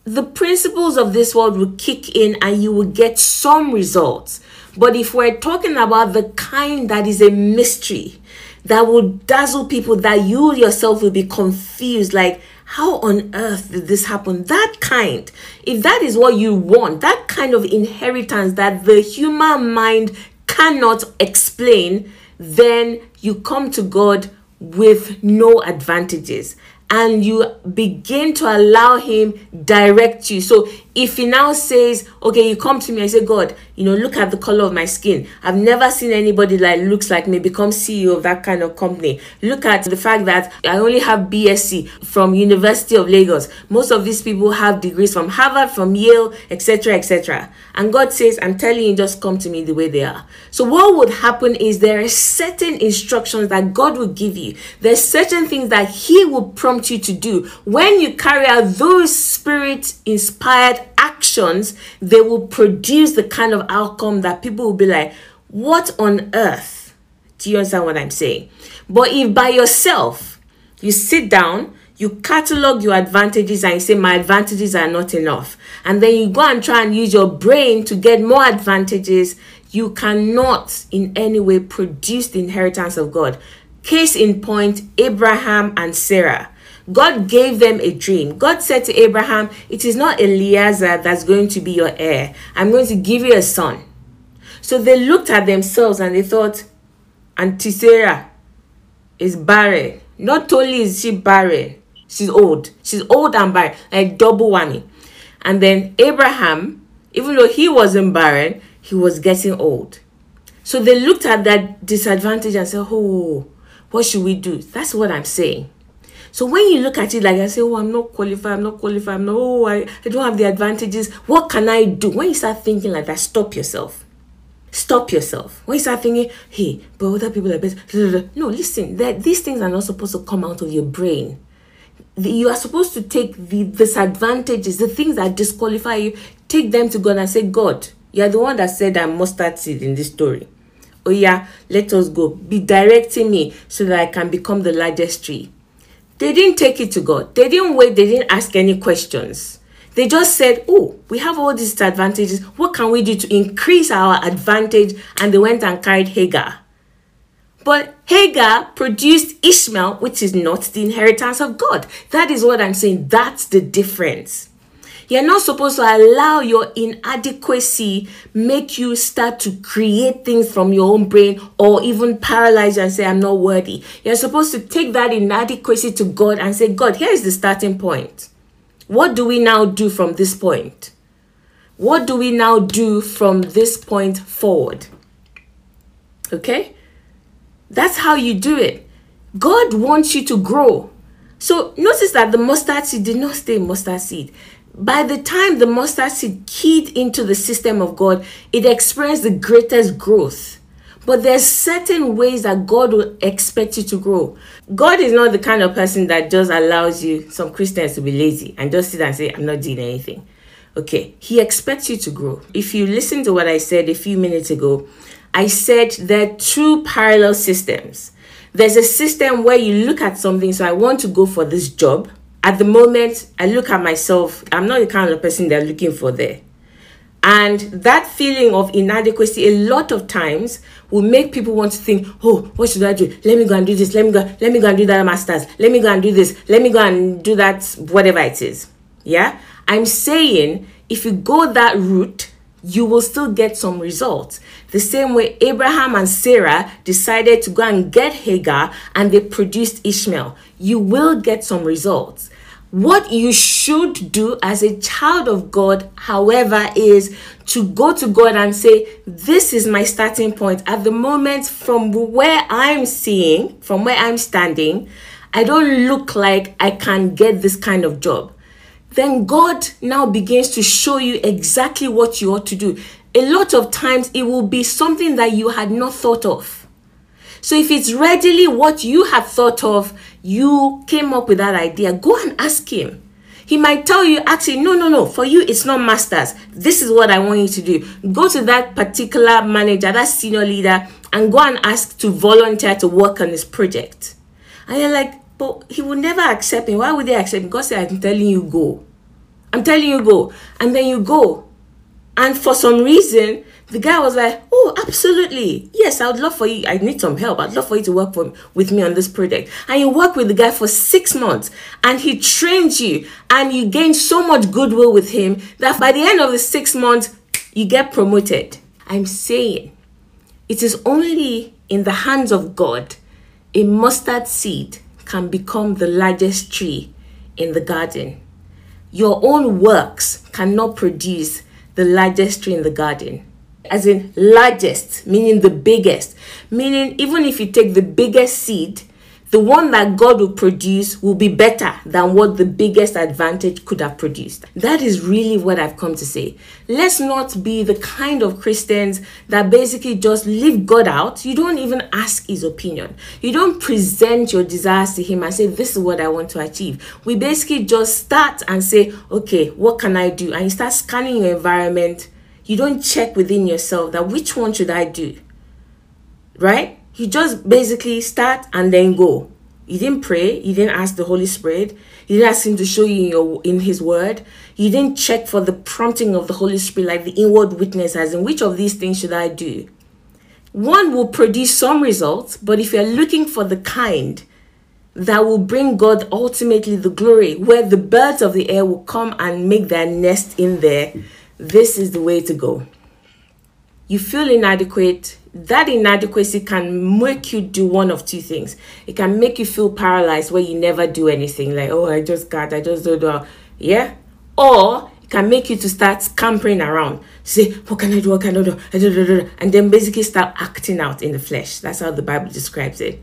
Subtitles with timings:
[0.04, 4.40] the principles of this world will kick in and you will get some results.
[4.76, 8.20] But if we're talking about the kind that is a mystery,
[8.64, 12.40] that will dazzle people, that you yourself will be confused, like,
[12.74, 14.42] how on earth did this happen?
[14.46, 15.30] That kind,
[15.62, 20.16] if that is what you want, that kind of inheritance that the human mind
[20.48, 26.56] cannot explain, then you come to God with no advantages
[26.94, 30.40] and you begin to allow him direct you.
[30.40, 33.94] So if he now says okay you come to me and say god you know
[33.94, 35.26] look at the color of my skin.
[35.42, 39.20] I've never seen anybody that looks like me become ceo of that kind of company.
[39.42, 43.48] Look at the fact that i only have bsc from university of lagos.
[43.68, 48.38] Most of these people have degrees from harvard from yale etc etc and god says
[48.40, 50.24] i'm telling you just come to me the way they are.
[50.52, 54.54] So what would happen is there are certain instructions that god will give you.
[54.80, 59.14] There's certain things that he will prompt you to do when you carry out those
[59.14, 65.12] spirit inspired actions, they will produce the kind of outcome that people will be like,
[65.48, 66.94] What on earth?
[67.38, 68.48] Do you understand what I'm saying?
[68.88, 70.40] But if by yourself
[70.80, 75.56] you sit down, you catalog your advantages and you say, My advantages are not enough,
[75.84, 79.36] and then you go and try and use your brain to get more advantages,
[79.70, 83.38] you cannot in any way produce the inheritance of God.
[83.82, 86.48] Case in point, Abraham and Sarah.
[86.92, 88.36] God gave them a dream.
[88.36, 92.34] God said to Abraham, It is not Eliezer that's going to be your heir.
[92.54, 93.82] I'm going to give you a son.
[94.60, 96.64] So they looked at themselves and they thought,
[97.36, 98.30] Auntie Sarah
[99.18, 100.00] is barren.
[100.18, 102.70] Not only is she barren, she's old.
[102.82, 104.86] She's old and barren, like double whammy.
[105.42, 110.00] And then Abraham, even though he wasn't barren, he was getting old.
[110.62, 113.46] So they looked at that disadvantage and said, Oh,
[113.90, 114.58] what should we do?
[114.58, 115.68] That's what I'm saying.
[116.34, 118.78] So when you look at it like I say, oh, I'm not qualified, I'm not
[118.78, 121.12] qualified, I'm not, oh, I, I don't have the advantages.
[121.28, 122.10] What can I do?
[122.10, 124.04] When you start thinking like that, stop yourself.
[124.72, 125.62] Stop yourself.
[125.64, 128.30] When you start thinking, hey, but other people are better.
[128.34, 131.38] No, listen, that these things are not supposed to come out of your brain.
[132.16, 136.16] The, you are supposed to take the disadvantages, the things that disqualify you,
[136.48, 139.84] take them to God and say, God, you're the one that said I'm mustard seed
[139.84, 140.48] in this story.
[141.06, 142.30] Oh yeah, let us go.
[142.30, 145.52] Be directing me so that I can become the largest tree.
[146.24, 147.34] They didn't take it to God.
[147.34, 147.96] They didn't wait.
[147.96, 149.58] They didn't ask any questions.
[149.94, 152.40] They just said, Oh, we have all these advantages.
[152.56, 154.94] What can we do to increase our advantage?
[155.20, 156.60] And they went and carried Hagar.
[157.62, 161.86] But Hagar produced Ishmael, which is not the inheritance of God.
[162.08, 163.08] That is what I'm saying.
[163.08, 164.48] That's the difference.
[165.08, 170.92] You're not supposed to allow your inadequacy make you start to create things from your
[170.92, 173.82] own brain or even paralyze and say, I'm not worthy.
[174.02, 177.78] You're supposed to take that inadequacy to God and say, God, here is the starting
[177.78, 178.28] point.
[178.86, 180.92] What do we now do from this point?
[181.76, 184.86] What do we now do from this point forward?
[186.32, 186.74] Okay?
[187.70, 188.88] That's how you do it.
[189.38, 190.90] God wants you to grow.
[191.38, 194.32] So notice that the mustard seed did not stay mustard seed
[194.74, 199.30] by the time the mustard seed keyed into the system of God, it experienced the
[199.30, 200.60] greatest growth.
[201.06, 204.36] But there's certain ways that God will expect you to grow.
[204.74, 208.12] God is not the kind of person that just allows you, some Christians, to be
[208.12, 210.26] lazy and just sit and say, I'm not doing anything.
[210.76, 212.40] Okay, He expects you to grow.
[212.54, 214.88] If you listen to what I said a few minutes ago,
[215.32, 218.12] I said there are two parallel systems.
[218.52, 221.68] There's a system where you look at something, so I want to go for this
[221.68, 222.08] job
[222.44, 225.92] at the moment, I look at myself, I'm not the kind of person they're looking
[225.92, 226.42] for there.
[227.22, 232.06] And that feeling of inadequacy, a lot of times, will make people want to think,
[232.22, 233.06] oh, what should I do?
[233.24, 233.94] Let me go and do this.
[233.94, 235.46] Let me go, let me go and do that master's.
[235.58, 236.38] Let me go and do this.
[236.46, 238.68] Let me go and do that, whatever it is.
[239.04, 239.40] Yeah?
[239.66, 242.30] I'm saying if you go that route,
[242.62, 244.40] you will still get some results.
[244.70, 249.80] The same way Abraham and Sarah decided to go and get Hagar and they produced
[249.84, 250.36] Ishmael.
[250.58, 252.30] You will get some results.
[252.74, 257.16] What you should do as a child of God, however, is
[257.46, 260.60] to go to God and say, This is my starting point.
[260.66, 264.88] At the moment, from where I'm seeing, from where I'm standing,
[265.32, 268.32] I don't look like I can get this kind of job.
[268.90, 272.76] Then God now begins to show you exactly what you ought to do.
[273.14, 276.64] A lot of times, it will be something that you had not thought of
[277.44, 279.92] so if it's readily what you have thought of,
[280.24, 283.02] you came up with that idea, go and ask him.
[283.44, 286.32] He might tell you, actually, no, no, no, for you, it's not masters.
[286.50, 288.10] This is what I want you to do.
[288.10, 292.88] Go to that particular manager, that senior leader, and go and ask to volunteer to
[292.88, 294.14] work on this project.
[294.66, 296.76] And you're like, but he will never accept me.
[296.76, 297.48] Why would they accept me?
[297.50, 298.82] Because I'm telling you, go.
[299.52, 300.32] I'm telling you, go.
[300.58, 301.46] And then you go.
[302.16, 306.46] And for some reason, the guy was like, "Oh, absolutely, yes, I would love for
[306.46, 306.64] you.
[306.66, 307.40] I need some help.
[307.40, 310.14] I'd love for you to work for, with me on this project." And you work
[310.14, 311.50] with the guy for six months,
[311.82, 316.02] and he trains you, and you gain so much goodwill with him that by the
[316.02, 317.14] end of the six months,
[317.52, 318.58] you get promoted.
[318.86, 319.76] I'm saying,
[320.48, 322.96] it is only in the hands of God
[323.54, 326.92] a mustard seed can become the largest tree
[327.36, 328.20] in the garden.
[328.90, 331.42] Your own works cannot produce
[331.74, 333.24] the largest tree in the garden
[333.70, 336.16] as in largest, meaning the biggest.
[336.50, 338.82] Meaning, even if you take the biggest seed,
[339.34, 343.80] the one that God will produce will be better than what the biggest advantage could
[343.80, 344.44] have produced.
[344.54, 346.36] That is really what I've come to say.
[346.68, 351.24] Let's not be the kind of Christians that basically just leave God out.
[351.24, 352.94] You don't even ask his opinion.
[353.20, 356.38] You don't present your desires to him and say, This is what I want to
[356.38, 356.96] achieve.
[357.04, 360.32] We basically just start and say, Okay, what can I do?
[360.32, 362.08] And you start scanning your environment
[362.44, 365.18] you don't check within yourself that which one should I do?
[366.38, 366.78] Right?
[366.96, 369.30] You just basically start and then go.
[369.66, 371.72] You didn't pray, you didn't ask the Holy Spirit,
[372.06, 374.22] you didn't ask him to show you in your in his word,
[374.56, 378.12] you didn't check for the prompting of the Holy Spirit, like the inward witness, as
[378.12, 379.68] in which of these things should I do?
[380.54, 384.22] one will produce some results, but if you're looking for the kind
[384.94, 389.16] that will bring God ultimately the glory, where the birds of the air will come
[389.18, 390.94] and make their nest in there,
[391.38, 392.64] this is the way to go.
[393.86, 398.56] You feel inadequate, that inadequacy can make you do one of two things.
[398.86, 402.30] It can make you feel paralyzed where you never do anything, like, oh, I just
[402.30, 403.20] got, I just do, do.
[403.58, 403.94] Yeah?
[404.38, 407.00] Or it can make you to start scampering around.
[407.24, 408.10] Say, what can I do?
[408.10, 409.30] What can I do?
[409.38, 411.60] And then basically start acting out in the flesh.
[411.60, 413.02] That's how the Bible describes it.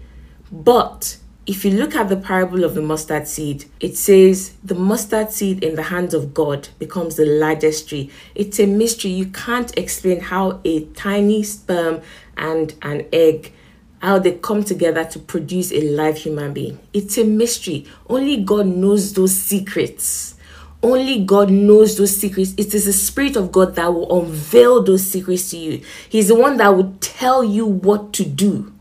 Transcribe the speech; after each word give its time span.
But 0.52 1.18
if 1.48 1.66
you 1.66 1.72
look 1.72 1.96
at 1.96 2.08
the 2.08 2.18
parable 2.18 2.64
of 2.64 2.76
the 2.76 2.82
mustard 2.82 3.28
seed, 3.28 3.66
it 3.80 3.98
says 3.98 4.54
the 4.64 4.76
mustard 4.76 5.32
seed 5.32 5.64
in 5.64 5.76
the 5.76 5.84
hands 5.84 6.14
of 6.14 6.34
God 6.34 6.70
becomes 6.78 7.16
the 7.16 7.26
largest 7.26 7.90
tree. 7.90 8.12
It's 8.36 8.60
a 8.60 8.68
mystery. 8.68 9.12
You 9.12 9.26
can't 9.28 9.76
explain 9.78 10.20
how 10.20 10.62
a 10.64 10.86
tiny 10.86 11.44
sperm 11.44 12.02
and 12.38 12.76
an 12.84 13.08
egg 13.12 13.54
how 14.02 14.18
they 14.18 14.32
come 14.32 14.64
together 14.64 15.06
to 15.06 15.20
produce 15.20 15.72
a 15.72 15.82
live 15.92 16.18
human 16.18 16.54
being. 16.54 16.80
It's 16.92 17.18
a 17.18 17.24
mystery. 17.24 17.86
Only 18.10 18.38
God 18.38 18.66
knows 18.66 19.14
those 19.14 19.36
secrets. 19.36 20.36
Only 20.82 21.24
God 21.24 21.52
knows 21.52 21.98
those 21.98 22.18
secrets. 22.18 22.56
It 22.58 22.74
is 22.74 22.86
the 22.86 22.94
Spirit 22.94 23.36
of 23.36 23.52
God 23.52 23.76
that 23.76 23.94
will 23.94 24.24
unveil 24.24 24.82
those 24.82 25.06
secrets 25.06 25.52
to 25.52 25.58
you. 25.58 25.82
He's 26.10 26.30
the 26.30 26.36
one 26.36 26.58
that 26.58 26.70
will 26.70 26.96
tell 27.00 27.44
you 27.44 27.68
what 27.68 28.12
to 28.14 28.26
do. 28.26 28.74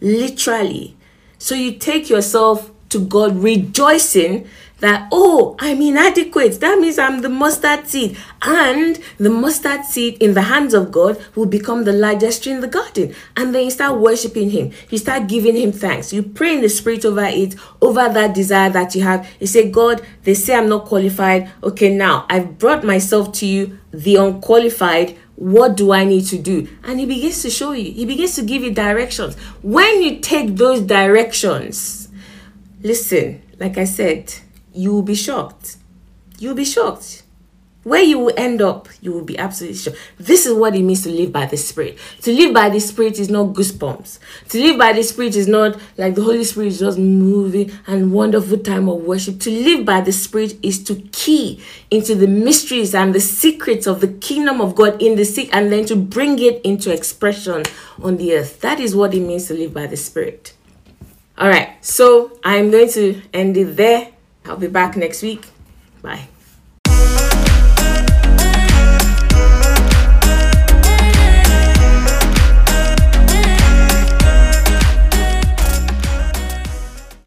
Literally. 0.00 0.96
So 1.42 1.56
you 1.56 1.72
take 1.72 2.08
yourself 2.08 2.70
to 2.90 3.04
God 3.04 3.34
rejoicing 3.34 4.46
that, 4.78 5.08
oh, 5.10 5.56
I'm 5.58 5.82
inadequate. 5.82 6.60
That 6.60 6.78
means 6.78 7.00
I'm 7.00 7.20
the 7.20 7.28
mustard 7.28 7.88
seed. 7.88 8.16
And 8.42 9.00
the 9.18 9.28
mustard 9.28 9.84
seed 9.84 10.22
in 10.22 10.34
the 10.34 10.42
hands 10.42 10.72
of 10.72 10.92
God 10.92 11.20
will 11.34 11.46
become 11.46 11.82
the 11.82 11.92
largest 11.92 12.44
tree 12.44 12.52
in 12.52 12.60
the 12.60 12.68
garden. 12.68 13.12
And 13.36 13.52
then 13.52 13.64
you 13.64 13.72
start 13.72 13.98
worshiping 13.98 14.50
Him. 14.50 14.70
You 14.88 14.98
start 14.98 15.26
giving 15.26 15.56
Him 15.56 15.72
thanks. 15.72 16.12
You 16.12 16.22
pray 16.22 16.54
in 16.54 16.60
the 16.60 16.68
Spirit 16.68 17.04
over 17.04 17.24
it, 17.24 17.56
over 17.80 18.08
that 18.08 18.36
desire 18.36 18.70
that 18.70 18.94
you 18.94 19.02
have. 19.02 19.28
You 19.40 19.48
say, 19.48 19.68
God, 19.68 20.00
they 20.22 20.34
say 20.34 20.54
I'm 20.54 20.68
not 20.68 20.84
qualified. 20.84 21.50
Okay, 21.64 21.92
now 21.92 22.24
I've 22.30 22.56
brought 22.56 22.84
myself 22.84 23.32
to 23.32 23.46
you, 23.46 23.80
the 23.90 24.14
unqualified 24.14 25.18
what 25.42 25.76
do 25.76 25.92
I 25.92 26.04
need 26.04 26.26
to 26.26 26.38
do? 26.38 26.68
And 26.84 27.00
he 27.00 27.06
begins 27.06 27.42
to 27.42 27.50
show 27.50 27.72
you, 27.72 27.90
he 27.90 28.06
begins 28.06 28.36
to 28.36 28.42
give 28.42 28.62
you 28.62 28.72
directions. 28.72 29.34
When 29.60 30.00
you 30.00 30.20
take 30.20 30.54
those 30.54 30.80
directions, 30.82 32.08
listen, 32.80 33.42
like 33.58 33.76
I 33.76 33.82
said, 33.82 34.32
you 34.72 34.92
will 34.92 35.02
be 35.02 35.16
shocked. 35.16 35.78
You'll 36.38 36.54
be 36.54 36.64
shocked. 36.64 37.21
Where 37.84 38.02
you 38.02 38.18
will 38.20 38.34
end 38.36 38.62
up, 38.62 38.88
you 39.00 39.12
will 39.12 39.24
be 39.24 39.36
absolutely 39.36 39.76
sure. 39.76 39.94
This 40.16 40.46
is 40.46 40.54
what 40.54 40.76
it 40.76 40.82
means 40.82 41.02
to 41.02 41.10
live 41.10 41.32
by 41.32 41.46
the 41.46 41.56
Spirit. 41.56 41.98
To 42.20 42.32
live 42.32 42.54
by 42.54 42.68
the 42.68 42.78
Spirit 42.78 43.18
is 43.18 43.28
not 43.28 43.54
goosebumps. 43.54 44.20
To 44.50 44.60
live 44.60 44.78
by 44.78 44.92
the 44.92 45.02
Spirit 45.02 45.34
is 45.34 45.48
not 45.48 45.80
like 45.96 46.14
the 46.14 46.22
Holy 46.22 46.44
Spirit 46.44 46.68
is 46.68 46.78
just 46.78 46.96
moving 46.96 47.72
and 47.88 48.12
wonderful 48.12 48.58
time 48.58 48.88
of 48.88 49.02
worship. 49.02 49.40
To 49.40 49.50
live 49.50 49.84
by 49.84 50.00
the 50.00 50.12
Spirit 50.12 50.56
is 50.62 50.82
to 50.84 50.94
key 51.10 51.60
into 51.90 52.14
the 52.14 52.28
mysteries 52.28 52.94
and 52.94 53.12
the 53.12 53.20
secrets 53.20 53.88
of 53.88 54.00
the 54.00 54.08
kingdom 54.08 54.60
of 54.60 54.76
God 54.76 55.02
in 55.02 55.16
the 55.16 55.24
sick 55.24 55.48
and 55.52 55.72
then 55.72 55.84
to 55.86 55.96
bring 55.96 56.38
it 56.38 56.60
into 56.62 56.92
expression 56.92 57.64
on 58.00 58.16
the 58.16 58.36
earth. 58.36 58.60
That 58.60 58.78
is 58.78 58.94
what 58.94 59.12
it 59.12 59.20
means 59.20 59.48
to 59.48 59.54
live 59.54 59.74
by 59.74 59.88
the 59.88 59.96
Spirit. 59.96 60.54
All 61.36 61.48
right, 61.48 61.84
so 61.84 62.38
I'm 62.44 62.70
going 62.70 62.90
to 62.90 63.20
end 63.34 63.56
it 63.56 63.76
there. 63.76 64.12
I'll 64.44 64.56
be 64.56 64.68
back 64.68 64.96
next 64.96 65.22
week. 65.22 65.48
Bye. 66.00 66.28